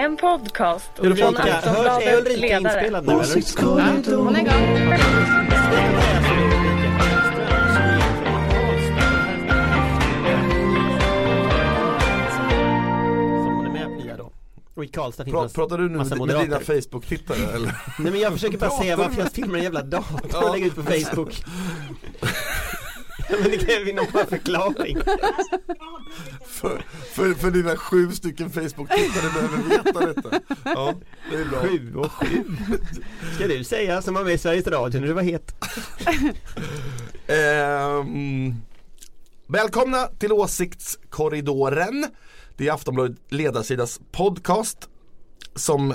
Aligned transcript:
En 0.00 0.16
podcast 0.16 0.90
Hur 0.96 1.14
från 1.14 1.28
Ulrika, 1.28 1.60
hörs, 1.60 2.02
är 2.06 2.18
Ulrika 2.18 2.40
ledare. 2.40 2.56
inspelad 2.58 3.06
nu 3.06 3.12
eller? 3.12 4.16
Hon 4.16 4.36
är 4.36 4.40
igång. 4.40 5.50
Och 14.74 14.84
i 14.84 14.88
Karlstad 14.88 15.24
finns 15.24 15.52
det 15.52 15.54
pratar 15.54 15.78
du 15.78 15.88
nu 15.88 15.98
massa 15.98 16.16
med, 16.16 16.26
med 16.26 16.40
dina. 16.44 16.60
Facebook-tittare 16.60 17.54
eller? 17.54 17.74
Nej 17.98 18.12
men 18.12 18.20
jag 18.20 18.32
försöker 18.32 18.58
bara 18.58 18.70
säga 18.70 18.96
du 18.96 19.02
varför 19.02 19.22
jag 19.22 19.32
filmar 19.32 19.58
en 19.58 19.64
jävla 19.64 19.82
dator 19.82 20.44
och 20.44 20.52
lägger 20.52 20.66
ut 20.66 20.74
på 20.74 20.82
Facebook. 20.82 21.44
men 23.42 23.50
det 23.50 23.58
kräver 23.58 23.86
ju 23.86 23.92
någon 23.92 24.26
förklaring. 24.26 24.98
För, 26.46 26.82
för, 27.12 27.34
för 27.34 27.50
dina 27.50 27.76
sju 27.76 28.12
stycken 28.12 28.50
Facebook-tittare 28.50 29.32
behöver 29.34 29.68
veta 29.68 30.06
detta. 30.06 30.40
Ja, 30.64 30.94
det 31.30 31.36
är 31.36 31.44
bra. 31.44 31.60
Sju 31.60 31.94
och 31.96 32.12
sju. 32.12 32.44
Ska 33.34 33.46
du 33.46 33.64
säga 33.64 34.02
som 34.02 34.14
var 34.14 34.24
med 34.24 34.34
i 34.34 34.38
Sveriges 34.38 34.66
Radio 34.66 35.00
när 35.00 35.06
du 35.06 35.12
var 35.12 35.22
het? 35.22 35.54
Ehm, 37.26 38.54
välkomna 39.46 40.06
till 40.06 40.32
Åsiktskorridoren. 40.32 42.06
Det 42.56 42.68
är 42.68 42.72
Aftonbladet 42.72 43.16
ledarsidas 43.28 44.00
podcast 44.12 44.88
som 45.54 45.94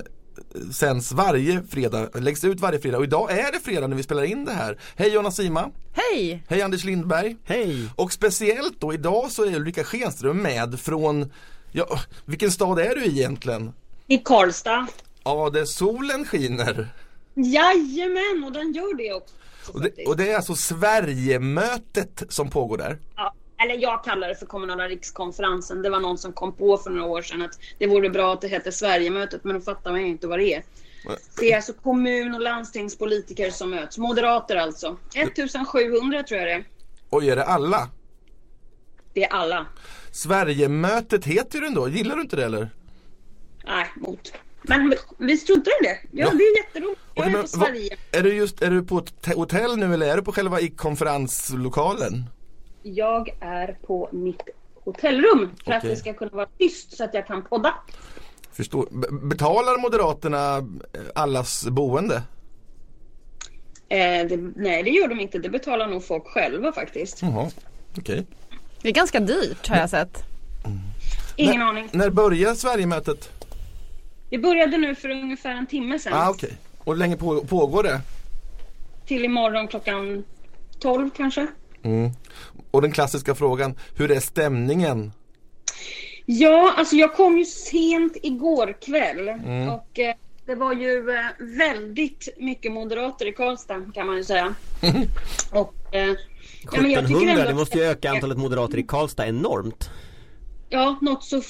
sänds 0.72 1.12
varje 1.12 1.64
fredag, 1.70 2.10
läggs 2.14 2.44
ut 2.44 2.60
varje 2.60 2.80
fredag 2.80 2.98
och 2.98 3.04
idag 3.04 3.32
är 3.32 3.52
det 3.52 3.60
fredag 3.60 3.88
när 3.88 3.96
vi 3.98 4.04
spelar 4.04 4.24
in 4.24 4.46
det 4.46 4.52
här. 4.52 4.80
Hej 4.96 5.14
Jonna 5.14 5.32
Sima, 5.32 5.72
Hej! 5.94 6.44
hej 6.48 6.62
Anders 6.62 6.84
Lindberg 6.84 7.38
Hej! 7.44 7.90
och 7.96 8.14
speciellt 8.14 8.80
då 8.80 8.94
idag 8.94 9.32
så 9.32 9.44
är 9.44 9.56
Ulrika 9.56 9.84
Schenström 9.84 10.42
med 10.42 10.80
från, 10.80 11.32
ja, 11.72 12.00
vilken 12.26 12.52
stad 12.52 12.80
är 12.80 12.96
du 12.96 13.06
egentligen? 13.06 13.74
I 14.08 14.18
Karlstad. 14.18 14.88
Ja, 15.24 15.50
där 15.50 15.66
solen 15.66 16.26
skiner. 16.26 16.88
Jajamän, 17.36 18.44
och 18.46 18.52
den 18.52 18.74
gör 18.74 18.98
det 18.98 19.14
också. 19.14 19.36
Och 19.74 19.82
det, 19.82 20.06
och 20.08 20.18
det 20.18 20.32
är 20.32 20.36
alltså 20.36 20.56
Sverigemötet 20.56 22.24
som 22.30 22.50
pågår 22.50 22.78
där. 22.78 23.00
Ja, 23.16 23.34
eller 23.64 23.76
jag 23.82 24.04
kallar 24.04 24.28
det 24.28 24.36
för 24.36 24.46
kommunala 24.46 24.88
rikskonferensen. 24.88 25.82
Det 25.82 25.90
var 25.90 26.00
någon 26.00 26.18
som 26.18 26.34
kom 26.34 26.54
på 26.54 26.78
för 26.78 26.90
några 26.90 27.06
år 27.10 27.22
sedan 27.22 27.42
att 27.42 27.60
det 27.78 27.88
vore 27.88 28.10
bra 28.10 28.34
att 28.34 28.42
det 28.42 28.48
hette 28.48 28.72
Sverigemötet, 28.72 29.44
men 29.44 29.56
då 29.56 29.62
fattar 29.62 29.92
man 29.92 30.02
inte 30.02 30.28
vad 30.28 30.40
det 30.40 30.54
är. 30.54 30.64
Det 31.40 31.52
är 31.52 31.56
alltså 31.56 31.74
kommun 31.74 32.34
och 32.36 32.42
landstingspolitiker 32.42 33.50
som 33.52 33.70
möts. 33.70 33.98
Moderater 33.98 34.56
alltså. 34.56 34.98
1700 35.16 36.24
tror 36.24 36.40
jag 36.40 36.48
det 36.48 36.54
är. 36.54 36.64
Och 37.10 37.24
är 37.24 37.36
det 37.36 37.44
alla? 37.44 37.90
Det 39.14 39.24
är 39.24 39.34
alla. 39.34 39.66
Sverigemötet 40.12 41.26
heter 41.26 41.58
ju 41.60 41.64
den 41.66 41.74
då, 41.74 41.90
gillar 41.90 42.16
du 42.16 42.22
inte 42.22 42.36
det 42.36 42.46
eller? 42.46 42.70
Nej, 43.66 43.88
mot. 43.96 44.34
Men 44.62 44.94
vi 45.18 45.38
struntar 45.38 45.72
i 45.72 45.84
det. 45.84 45.98
Ja, 46.12 46.26
Ja. 46.26 46.32
det 46.38 46.44
är 46.44 46.58
jätteroligt. 46.66 47.02
Jag 47.14 47.26
är 47.28 47.32
men 47.32 47.42
på 47.42 47.48
Sverige. 47.48 47.98
vad- 48.12 48.20
är 48.20 48.24
du 48.24 48.34
just, 48.36 48.62
är 48.62 48.72
du 48.72 48.84
på 48.84 48.98
ett 48.98 49.22
te- 49.22 49.34
hotell 49.36 49.78
nu 49.78 49.94
eller 49.94 50.08
är 50.08 50.16
du 50.18 50.24
på 50.24 50.32
själva 50.32 50.60
i 50.62 50.70
konferenslokalen? 50.70 52.24
Jag 52.88 53.30
är 53.40 53.78
på 53.88 54.10
mitt 54.12 54.42
hotellrum 54.84 55.52
för 55.66 55.72
att 55.72 55.78
Okej. 55.78 55.90
det 55.90 55.96
ska 55.96 56.14
kunna 56.14 56.32
vara 56.32 56.48
tyst 56.60 56.98
så 56.98 57.04
att 57.04 57.14
jag 57.14 57.28
kan 57.28 57.44
podda. 57.44 57.74
Förstår. 58.52 58.88
B- 58.92 59.08
betalar 59.12 59.82
Moderaterna 59.82 60.58
eh, 60.58 60.64
allas 61.16 61.68
boende? 61.70 62.16
Eh, 63.90 64.28
det, 64.28 64.38
nej, 64.56 64.84
det 64.84 64.90
gör 64.90 65.08
de 65.08 65.20
inte. 65.20 65.40
Det 65.40 65.50
betalar 65.50 65.88
nog 65.88 66.06
folk 66.06 66.24
själva 66.28 66.72
faktiskt. 66.72 67.22
Jaha, 67.22 67.50
okej. 67.98 68.26
Det 68.82 68.90
är 68.90 68.94
ganska 68.94 69.20
dyrt 69.20 69.68
har 69.68 69.78
jag 69.78 69.90
sett. 69.90 70.24
Ingen 71.36 71.60
Nej. 71.60 71.68
aning. 71.68 71.90
När 71.92 72.10
börjar 72.10 72.54
Sverigemötet? 72.56 73.30
Det 74.30 74.38
började 74.38 74.78
nu 74.78 74.96
för 74.96 75.10
ungefär 75.10 75.52
en 75.56 75.68
timme 75.68 76.00
sedan. 76.00 76.14
Ah, 76.14 76.30
okej. 76.30 76.58
Och 76.78 76.94
hur 76.94 77.00
länge 77.00 77.18
på, 77.18 77.42
pågår 77.46 77.84
det? 77.84 78.02
Till 79.06 79.26
imorgon 79.26 79.68
klockan 79.68 80.24
12 80.80 81.10
kanske. 81.18 81.48
Mm. 81.86 82.12
Och 82.72 82.82
den 82.82 82.92
klassiska 82.92 83.36
frågan, 83.36 83.76
hur 83.96 84.12
är 84.12 84.20
stämningen? 84.20 85.12
Ja, 86.26 86.74
alltså 86.78 86.96
jag 86.96 87.14
kom 87.14 87.38
ju 87.38 87.46
sent 87.46 88.18
igår 88.24 88.78
kväll. 88.82 89.28
Mm. 89.28 89.70
Och 89.70 90.00
eh, 90.00 90.16
det 90.46 90.56
var 90.56 90.74
ju 90.74 91.10
eh, 91.10 91.26
väldigt 91.58 92.30
mycket 92.38 92.72
moderater 92.72 93.28
i 93.28 93.32
Karlstad 93.32 93.92
kan 93.94 94.08
man 94.08 94.18
ju 94.18 94.24
säga. 94.24 94.56
och, 95.52 95.74
eh, 95.92 96.02
ja, 96.72 96.82
men 96.82 96.92
jag 96.92 97.08
tycker 97.08 97.22
1700, 97.22 97.32
ändå 97.32 97.44
det 97.44 97.54
måste 97.54 97.78
ju 97.78 97.84
öka 97.84 98.12
antalet 98.12 98.38
moderater 98.38 98.78
i 98.78 98.84
Karlstad 98.84 99.28
enormt. 99.28 99.90
Ja, 100.70 100.98
något 101.02 101.24
så 101.24 101.42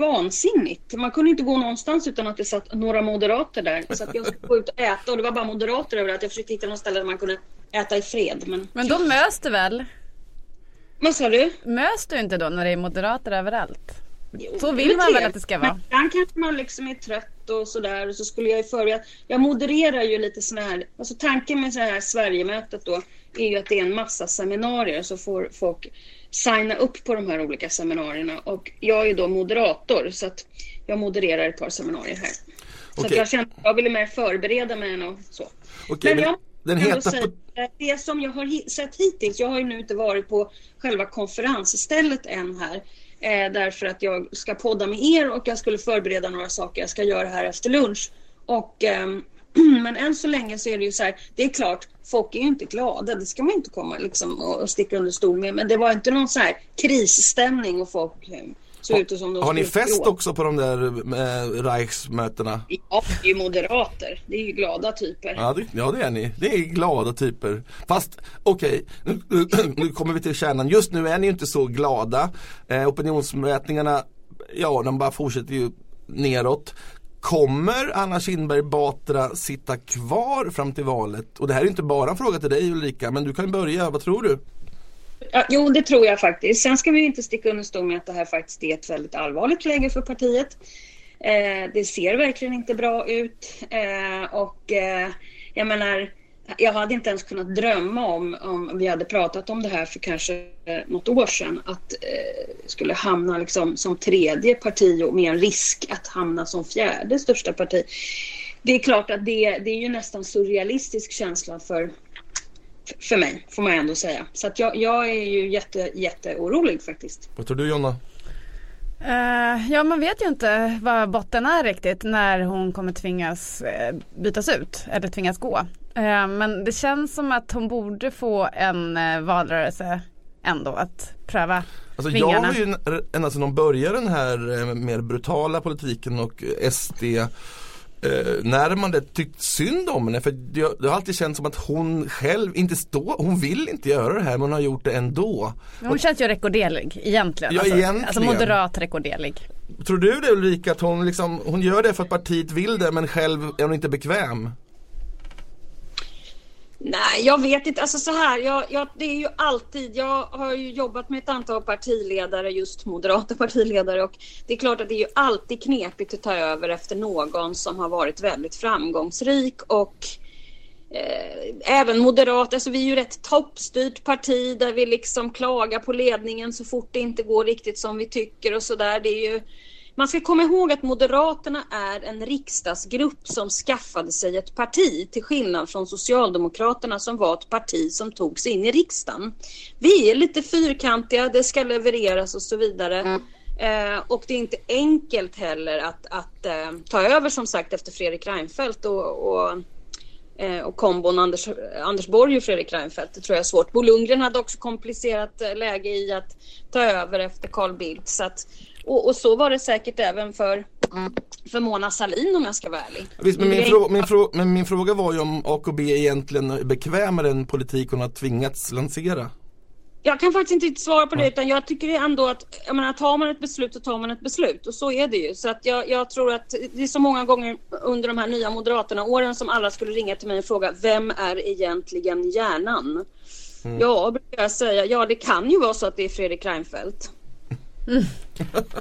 vansinnigt. 0.00 0.94
Man 0.94 1.10
kunde 1.10 1.30
inte 1.30 1.42
gå 1.42 1.56
någonstans 1.56 2.06
utan 2.06 2.26
att 2.26 2.36
det 2.36 2.44
satt 2.44 2.74
några 2.74 3.02
moderater 3.02 3.62
där. 3.62 3.84
Så 3.90 4.04
att 4.04 4.14
jag 4.14 4.26
skulle 4.26 4.48
gå 4.48 4.56
ut 4.56 4.68
och 4.68 4.80
äta 4.80 5.10
och 5.10 5.16
det 5.16 5.22
var 5.22 5.32
bara 5.32 5.44
moderater 5.44 5.96
överallt. 5.96 6.22
Jag 6.22 6.30
försökte 6.30 6.52
hitta 6.52 6.66
något 6.66 6.78
ställe 6.78 6.98
där 6.98 7.06
man 7.06 7.18
kunde 7.18 7.38
äta 7.72 7.96
i 7.96 8.02
fred. 8.02 8.42
Men 8.46 8.68
Men 8.72 8.88
då 8.88 8.98
mös 8.98 9.38
du 9.38 9.50
väl? 9.50 9.84
vad 11.00 11.16
sa 11.16 11.28
du? 11.28 11.52
Mös 11.64 12.06
du 12.08 12.20
inte 12.20 12.36
då 12.36 12.48
när 12.48 12.64
det 12.64 12.70
är 12.70 12.76
moderater 12.76 13.32
överallt? 13.32 13.92
Jo, 14.38 14.58
Så 14.60 14.72
vill 14.72 14.96
man 14.96 15.12
väl 15.14 15.24
att 15.24 15.34
det 15.34 15.40
ska 15.40 15.58
vara? 15.58 15.72
Men 15.74 15.82
ibland 15.86 16.12
kanske 16.12 16.38
man 16.38 16.56
liksom 16.56 16.88
är 16.88 16.94
trött 16.94 17.50
och 17.50 17.68
sådär 17.68 18.08
och 18.08 18.16
så 18.16 18.24
skulle 18.24 18.48
jag 18.48 18.58
ju 18.58 18.64
förbereda. 18.64 19.02
Jag 19.26 19.40
modererar 19.40 20.02
ju 20.02 20.18
lite 20.18 20.42
sådana 20.42 20.66
här, 20.68 20.86
alltså 20.98 21.14
tanken 21.14 21.60
med 21.60 21.72
så 21.72 21.80
här 21.80 22.00
Sverigemötet 22.00 22.84
då 22.84 23.02
är 23.38 23.48
ju 23.48 23.56
att 23.56 23.66
det 23.66 23.78
är 23.78 23.84
en 23.84 23.94
massa 23.94 24.26
seminarier 24.26 25.02
så 25.02 25.16
får 25.16 25.48
folk 25.52 25.92
signa 26.30 26.74
upp 26.74 27.04
på 27.04 27.14
de 27.14 27.30
här 27.30 27.40
olika 27.40 27.68
seminarierna 27.70 28.38
och 28.38 28.72
jag 28.80 29.00
är 29.02 29.06
ju 29.06 29.14
då 29.14 29.28
moderator 29.28 30.10
så 30.10 30.26
att 30.26 30.46
jag 30.86 30.98
modererar 30.98 31.48
ett 31.48 31.58
par 31.58 31.70
seminarier 31.70 32.16
här. 32.16 32.30
Så 32.94 33.06
att 33.06 33.16
jag 33.16 33.28
kände 33.28 33.50
jag 33.62 33.74
ville 33.74 33.90
mer 33.90 34.06
förbereda 34.06 34.76
mig 34.76 34.94
än 34.94 35.02
och 35.02 35.18
så. 35.30 35.48
Okej, 35.88 36.14
men 36.14 36.24
jag 36.24 36.36
den 36.64 36.78
heta 36.78 37.00
säga, 37.00 37.26
det 37.78 38.00
som 38.00 38.20
jag 38.20 38.30
har 38.30 38.68
sett 38.68 38.96
hittills, 38.96 39.40
jag 39.40 39.48
har 39.48 39.58
ju 39.58 39.64
nu 39.64 39.78
inte 39.78 39.94
varit 39.94 40.28
på 40.28 40.50
själva 40.78 41.06
konferensstället 41.06 42.26
än 42.26 42.56
här. 42.56 42.82
Eh, 43.20 43.52
därför 43.52 43.86
att 43.86 44.02
jag 44.02 44.36
ska 44.36 44.54
podda 44.54 44.86
med 44.86 45.02
er 45.02 45.30
och 45.30 45.48
jag 45.48 45.58
skulle 45.58 45.78
förbereda 45.78 46.28
några 46.28 46.48
saker 46.48 46.80
jag 46.80 46.90
ska 46.90 47.02
göra 47.02 47.28
här 47.28 47.44
efter 47.44 47.70
lunch. 47.70 48.12
Och, 48.46 48.84
ehm, 48.84 49.24
men 49.82 49.96
än 49.96 50.14
så 50.14 50.26
länge 50.26 50.58
så 50.58 50.68
är 50.68 50.78
det 50.78 50.84
ju 50.84 50.92
så 50.92 51.02
här, 51.02 51.16
det 51.34 51.44
är 51.44 51.48
klart, 51.48 51.88
folk 52.04 52.34
är 52.34 52.38
ju 52.38 52.46
inte 52.46 52.64
glada, 52.64 53.14
det 53.14 53.26
ska 53.26 53.42
man 53.42 53.54
inte 53.54 53.70
komma 53.70 53.98
liksom 53.98 54.40
och, 54.40 54.62
och 54.62 54.70
sticka 54.70 54.96
under 54.96 55.10
stol 55.10 55.38
med. 55.38 55.54
Men 55.54 55.68
det 55.68 55.76
var 55.76 55.92
inte 55.92 56.10
någon 56.10 56.28
så 56.28 56.38
här 56.40 56.56
krisstämning 56.76 57.80
och 57.82 57.90
folk 57.90 58.28
eh, 58.28 58.44
såg 58.86 58.98
ut 58.98 59.18
som 59.18 59.34
de 59.34 59.42
Har 59.42 59.52
ni 59.52 59.64
fest 59.64 59.96
gråta. 59.96 60.10
också 60.10 60.34
på 60.34 60.44
de 60.44 60.56
där 60.56 60.86
eh, 60.86 61.62
Reichsmötena? 61.62 62.60
Ja, 62.68 63.02
det 63.22 63.28
är 63.28 63.34
ju 63.34 63.42
moderater. 63.42 64.22
Det 64.26 64.36
är 64.36 64.46
ju 64.46 64.52
glada 64.52 64.92
typer. 64.92 65.34
Ja 65.36 65.52
det, 65.56 65.66
ja 65.72 65.92
det 65.92 66.02
är 66.02 66.10
ni, 66.10 66.30
det 66.38 66.54
är 66.54 66.58
glada 66.58 67.12
typer. 67.12 67.62
Fast 67.88 68.18
okej, 68.42 68.84
nu, 69.04 69.20
nu, 69.28 69.46
nu 69.76 69.88
kommer 69.88 70.14
vi 70.14 70.20
till 70.20 70.34
kärnan. 70.34 70.68
Just 70.68 70.92
nu 70.92 71.08
är 71.08 71.18
ni 71.18 71.26
ju 71.26 71.32
inte 71.32 71.46
så 71.46 71.66
glada. 71.66 72.30
Eh, 72.68 72.88
opinionsmätningarna, 72.88 74.02
ja 74.56 74.82
de 74.84 74.98
bara 74.98 75.10
fortsätter 75.10 75.54
ju 75.54 75.70
neråt. 76.06 76.74
Kommer 77.20 77.96
Anna 77.96 78.20
Kinberg 78.20 78.62
Batra 78.62 79.28
sitta 79.36 79.76
kvar 79.76 80.50
fram 80.50 80.72
till 80.72 80.84
valet? 80.84 81.38
Och 81.38 81.48
det 81.48 81.54
här 81.54 81.62
är 81.62 81.66
inte 81.66 81.82
bara 81.82 82.10
en 82.10 82.16
fråga 82.16 82.38
till 82.38 82.50
dig 82.50 82.70
Ulrika, 82.72 83.10
men 83.10 83.24
du 83.24 83.34
kan 83.34 83.50
börja, 83.50 83.90
vad 83.90 84.00
tror 84.00 84.22
du? 84.22 84.38
Ja, 85.36 85.44
jo, 85.48 85.68
det 85.68 85.82
tror 85.82 86.06
jag 86.06 86.20
faktiskt. 86.20 86.62
Sen 86.62 86.76
ska 86.76 86.90
vi 86.90 87.04
inte 87.04 87.22
sticka 87.22 87.50
under 87.50 87.62
stol 87.62 87.84
med 87.84 87.96
att 87.96 88.06
det 88.06 88.12
här 88.12 88.24
faktiskt 88.24 88.62
är 88.64 88.74
ett 88.74 88.90
väldigt 88.90 89.14
allvarligt 89.14 89.64
läge 89.64 89.90
för 89.90 90.00
partiet. 90.00 90.58
Eh, 91.20 91.70
det 91.74 91.84
ser 91.84 92.16
verkligen 92.16 92.54
inte 92.54 92.74
bra 92.74 93.08
ut. 93.08 93.64
Eh, 93.70 94.34
och 94.34 94.72
eh, 94.72 95.08
jag 95.54 95.66
menar, 95.66 96.12
jag 96.58 96.72
hade 96.72 96.94
inte 96.94 97.10
ens 97.10 97.22
kunnat 97.22 97.54
drömma 97.54 98.06
om, 98.06 98.36
om 98.40 98.78
vi 98.78 98.86
hade 98.86 99.04
pratat 99.04 99.50
om 99.50 99.62
det 99.62 99.68
här 99.68 99.84
för 99.84 99.98
kanske 99.98 100.34
eh, 100.64 100.78
något 100.86 101.08
år 101.08 101.26
sedan, 101.26 101.62
att 101.66 101.92
eh, 101.92 102.54
skulle 102.66 102.94
hamna 102.94 103.38
liksom 103.38 103.76
som 103.76 103.96
tredje 103.96 104.54
parti 104.54 105.02
och 105.02 105.14
med 105.14 105.32
en 105.32 105.38
risk 105.38 105.86
att 105.88 106.06
hamna 106.06 106.46
som 106.46 106.64
fjärde 106.64 107.18
största 107.18 107.52
parti. 107.52 107.84
Det 108.62 108.72
är 108.72 108.78
klart 108.78 109.10
att 109.10 109.24
det, 109.24 109.58
det 109.58 109.70
är 109.70 109.80
ju 109.80 109.88
nästan 109.88 110.24
surrealistisk 110.24 111.12
känsla 111.12 111.60
för, 111.60 111.90
för 113.00 113.16
mig, 113.16 113.46
får 113.50 113.62
man 113.62 113.72
ändå 113.72 113.94
säga. 113.94 114.26
Så 114.32 114.46
att 114.46 114.58
jag, 114.58 114.76
jag 114.76 115.10
är 115.10 115.24
ju 115.24 115.48
jätte, 115.48 115.90
jätteorolig 115.94 116.82
faktiskt. 116.82 117.30
Vad 117.36 117.46
tror 117.46 117.56
du 117.56 117.68
Jonna? 117.68 117.96
Eh, 119.00 119.72
ja, 119.72 119.84
man 119.84 120.00
vet 120.00 120.22
ju 120.22 120.28
inte 120.28 120.78
vad 120.82 121.10
botten 121.10 121.46
är 121.46 121.64
riktigt 121.64 122.02
när 122.02 122.40
hon 122.40 122.72
kommer 122.72 122.92
tvingas 122.92 123.62
eh, 123.62 123.94
bytas 124.22 124.48
ut 124.48 124.84
eller 124.90 125.08
tvingas 125.08 125.38
gå. 125.38 125.58
Eh, 125.94 126.26
men 126.26 126.64
det 126.64 126.72
känns 126.72 127.14
som 127.14 127.32
att 127.32 127.52
hon 127.52 127.68
borde 127.68 128.10
få 128.10 128.48
en 128.52 128.94
valrörelse 129.26 130.00
ändå 130.44 130.72
att 130.72 131.12
pröva 131.26 131.64
Alltså 131.96 132.10
jag 132.10 132.26
vingarna. 132.26 132.46
har 132.46 132.54
ju 132.54 132.74
ända 133.12 133.30
sedan 133.30 133.40
de 133.40 133.54
började 133.54 133.94
den 134.00 134.08
här 134.08 134.74
mer 134.74 135.00
brutala 135.00 135.60
politiken 135.60 136.18
och 136.18 136.44
SD 136.70 137.02
eh, 138.04 138.44
närmandet 138.44 139.14
tyckt 139.14 139.42
synd 139.42 139.88
om 139.88 140.06
henne. 140.06 140.20
För 140.20 140.30
det, 140.30 140.80
det 140.80 140.88
har 140.88 140.94
alltid 140.94 141.14
känts 141.14 141.36
som 141.36 141.46
att 141.46 141.56
hon 141.56 142.08
själv 142.08 142.56
inte 142.56 142.76
står, 142.76 143.14
hon 143.18 143.40
vill 143.40 143.68
inte 143.68 143.88
göra 143.88 144.14
det 144.14 144.22
här 144.22 144.30
men 144.32 144.40
hon 144.40 144.52
har 144.52 144.60
gjort 144.60 144.84
det 144.84 144.92
ändå. 144.92 145.52
Men 145.80 145.88
Hon 145.88 145.98
känns 145.98 146.20
ju 146.20 146.28
rekorderlig 146.28 147.00
egentligen. 147.02 147.54
Ja, 147.54 147.60
alltså, 147.60 147.76
egentligen. 147.76 148.06
alltså 148.06 148.22
moderat 148.22 148.78
rekorderlig. 148.78 149.48
Tror 149.86 149.98
du 149.98 150.20
det 150.20 150.32
Ulrika, 150.32 150.72
att 150.72 150.80
hon, 150.80 151.06
liksom, 151.06 151.40
hon 151.46 151.60
gör 151.62 151.82
det 151.82 151.92
för 151.92 152.02
att 152.02 152.08
partiet 152.08 152.52
vill 152.52 152.78
det 152.78 152.90
men 152.92 153.08
själv 153.08 153.42
är 153.58 153.62
hon 153.62 153.74
inte 153.74 153.88
bekväm? 153.88 154.50
Nej, 156.78 157.26
jag 157.26 157.42
vet 157.42 157.66
inte. 157.66 157.80
Alltså 157.80 157.98
så 157.98 158.10
här, 158.10 158.38
jag, 158.38 158.64
jag, 158.68 158.88
det 158.98 159.04
är 159.04 159.14
ju 159.14 159.28
alltid, 159.36 159.96
jag 159.96 160.24
har 160.24 160.54
ju 160.54 160.72
jobbat 160.72 161.08
med 161.08 161.18
ett 161.18 161.28
antal 161.28 161.62
partiledare, 161.62 162.50
just 162.50 162.86
moderata 162.86 163.34
partiledare 163.38 164.02
och 164.02 164.12
det 164.46 164.54
är 164.54 164.58
klart 164.58 164.80
att 164.80 164.88
det 164.88 164.94
är 164.94 164.98
ju 164.98 165.12
alltid 165.14 165.62
knepigt 165.62 166.14
att 166.14 166.22
ta 166.22 166.34
över 166.34 166.68
efter 166.68 166.96
någon 166.96 167.54
som 167.54 167.78
har 167.78 167.88
varit 167.88 168.20
väldigt 168.20 168.54
framgångsrik 168.54 169.62
och 169.62 170.06
eh, 170.94 171.80
även 171.80 171.98
moderat, 171.98 172.54
alltså 172.54 172.70
vi 172.70 172.78
är 172.78 172.88
ju 172.88 172.94
rätt 172.94 173.22
toppstyrt 173.22 174.04
parti 174.04 174.58
där 174.58 174.72
vi 174.72 174.86
liksom 174.86 175.30
klagar 175.30 175.78
på 175.78 175.92
ledningen 175.92 176.52
så 176.52 176.64
fort 176.64 176.88
det 176.92 177.00
inte 177.00 177.22
går 177.22 177.44
riktigt 177.44 177.78
som 177.78 177.96
vi 177.96 178.08
tycker 178.08 178.54
och 178.54 178.62
sådär. 178.62 179.00
Det 179.00 179.08
är 179.08 179.32
ju 179.32 179.40
man 179.96 180.08
ska 180.08 180.20
komma 180.20 180.42
ihåg 180.42 180.72
att 180.72 180.82
Moderaterna 180.82 181.64
är 181.70 182.00
en 182.00 182.26
riksdagsgrupp 182.26 183.28
som 183.28 183.50
skaffade 183.50 184.12
sig 184.12 184.36
ett 184.36 184.54
parti 184.54 185.10
till 185.10 185.22
skillnad 185.22 185.70
från 185.70 185.86
Socialdemokraterna 185.86 186.98
som 186.98 187.16
var 187.16 187.34
ett 187.34 187.48
parti 187.48 187.92
som 187.92 188.12
tog 188.12 188.40
sig 188.40 188.52
in 188.52 188.64
i 188.64 188.70
riksdagen. 188.70 189.34
Vi 189.78 190.10
är 190.10 190.14
lite 190.14 190.42
fyrkantiga, 190.42 191.28
det 191.28 191.44
ska 191.44 191.62
levereras 191.62 192.34
och 192.34 192.42
så 192.42 192.56
vidare. 192.56 193.00
Mm. 193.00 193.22
Eh, 193.60 194.02
och 194.08 194.24
det 194.26 194.34
är 194.34 194.38
inte 194.38 194.56
enkelt 194.68 195.36
heller 195.36 195.78
att, 195.78 196.06
att 196.10 196.46
eh, 196.46 196.72
ta 196.90 197.02
över 197.02 197.30
som 197.30 197.46
sagt 197.46 197.72
efter 197.72 197.92
Fredrik 197.92 198.26
Reinfeldt 198.26 198.84
och, 198.84 199.28
och 199.28 199.50
eh, 200.38 200.60
och 200.60 200.76
kombon 200.76 201.18
Anders, 201.18 201.48
Anders 201.84 202.06
Borg 202.06 202.36
och 202.36 202.42
Fredrik 202.42 202.72
Reinfeldt. 202.72 203.14
Det 203.14 203.20
tror 203.20 203.34
jag 203.34 203.40
är 203.40 203.44
svårt. 203.44 203.72
Bo 203.72 203.82
Lundgren 203.82 204.20
hade 204.20 204.38
också 204.38 204.58
komplicerat 204.58 205.40
eh, 205.40 205.56
läge 205.56 205.88
i 205.88 206.12
att 206.12 206.28
ta 206.70 206.80
över 206.80 207.20
efter 207.20 207.48
Carl 207.48 207.76
Bildt. 207.76 208.08
Så 208.08 208.24
att 208.24 208.38
och, 208.86 209.06
och, 209.06 209.16
så 209.16 209.36
var 209.36 209.50
det 209.50 209.58
säkert 209.58 210.00
även 210.00 210.32
för, 210.32 210.64
för 211.52 211.60
Mona 211.60 211.90
Salin 211.90 212.36
om 212.36 212.44
jag 212.44 212.54
ska 212.54 212.70
vara 212.70 212.80
ärlig. 212.80 213.06
Visst, 213.18 213.38
men, 213.38 213.48
min 213.48 213.64
frå, 213.64 213.88
min 213.88 214.06
frå, 214.06 214.30
men 214.32 214.52
min 214.52 214.66
fråga 214.66 214.94
var 214.94 215.12
ju 215.12 215.20
om 215.20 215.42
AKB 215.46 215.80
egentligen 215.80 216.50
är 216.50 216.64
bekväm 216.64 217.14
med 217.16 217.24
den 217.24 217.46
politik 217.46 217.90
hon 217.90 218.00
har 218.00 218.08
tvingats 218.08 218.72
lansera. 218.72 219.30
Jag 220.06 220.20
kan 220.20 220.32
faktiskt 220.32 220.64
inte 220.64 220.80
svara 220.80 221.06
på 221.06 221.14
det 221.14 221.28
utan 221.28 221.48
jag 221.48 221.66
tycker 221.66 221.88
ändå 221.88 222.26
att 222.26 222.60
jag 222.66 222.76
menar, 222.76 222.92
tar 222.92 223.18
man 223.18 223.28
ett 223.28 223.40
beslut 223.40 223.74
så 223.74 223.80
tar 223.80 223.98
man 223.98 224.10
ett 224.10 224.20
beslut 224.20 224.66
och 224.66 224.74
så 224.74 224.92
är 224.92 225.08
det 225.08 225.16
ju. 225.16 225.34
Så 225.34 225.48
att 225.48 225.60
jag, 225.62 225.88
jag 225.88 226.10
tror 226.10 226.32
att 226.32 226.54
det 226.72 226.82
är 226.82 226.86
så 226.86 226.98
många 226.98 227.24
gånger 227.24 227.56
under 227.70 228.08
de 228.08 228.18
här 228.18 228.26
nya 228.26 228.50
Moderaterna-åren 228.50 229.34
som 229.34 229.48
alla 229.48 229.70
skulle 229.70 229.92
ringa 229.92 230.16
till 230.16 230.28
mig 230.28 230.38
och 230.38 230.44
fråga 230.44 230.72
vem 230.82 231.10
är 231.10 231.48
egentligen 231.48 232.30
hjärnan? 232.30 233.04
Mm. 233.64 233.80
Ja, 233.80 234.10
brukar 234.10 234.42
jag 234.42 234.50
säga. 234.50 234.84
Ja, 234.84 235.06
det 235.06 235.14
kan 235.14 235.50
ju 235.50 235.60
vara 235.60 235.74
så 235.74 235.86
att 235.86 235.96
det 235.96 236.02
är 236.02 236.08
Fredrik 236.08 236.46
Reinfeldt. 236.46 237.10
Mm. 237.86 238.04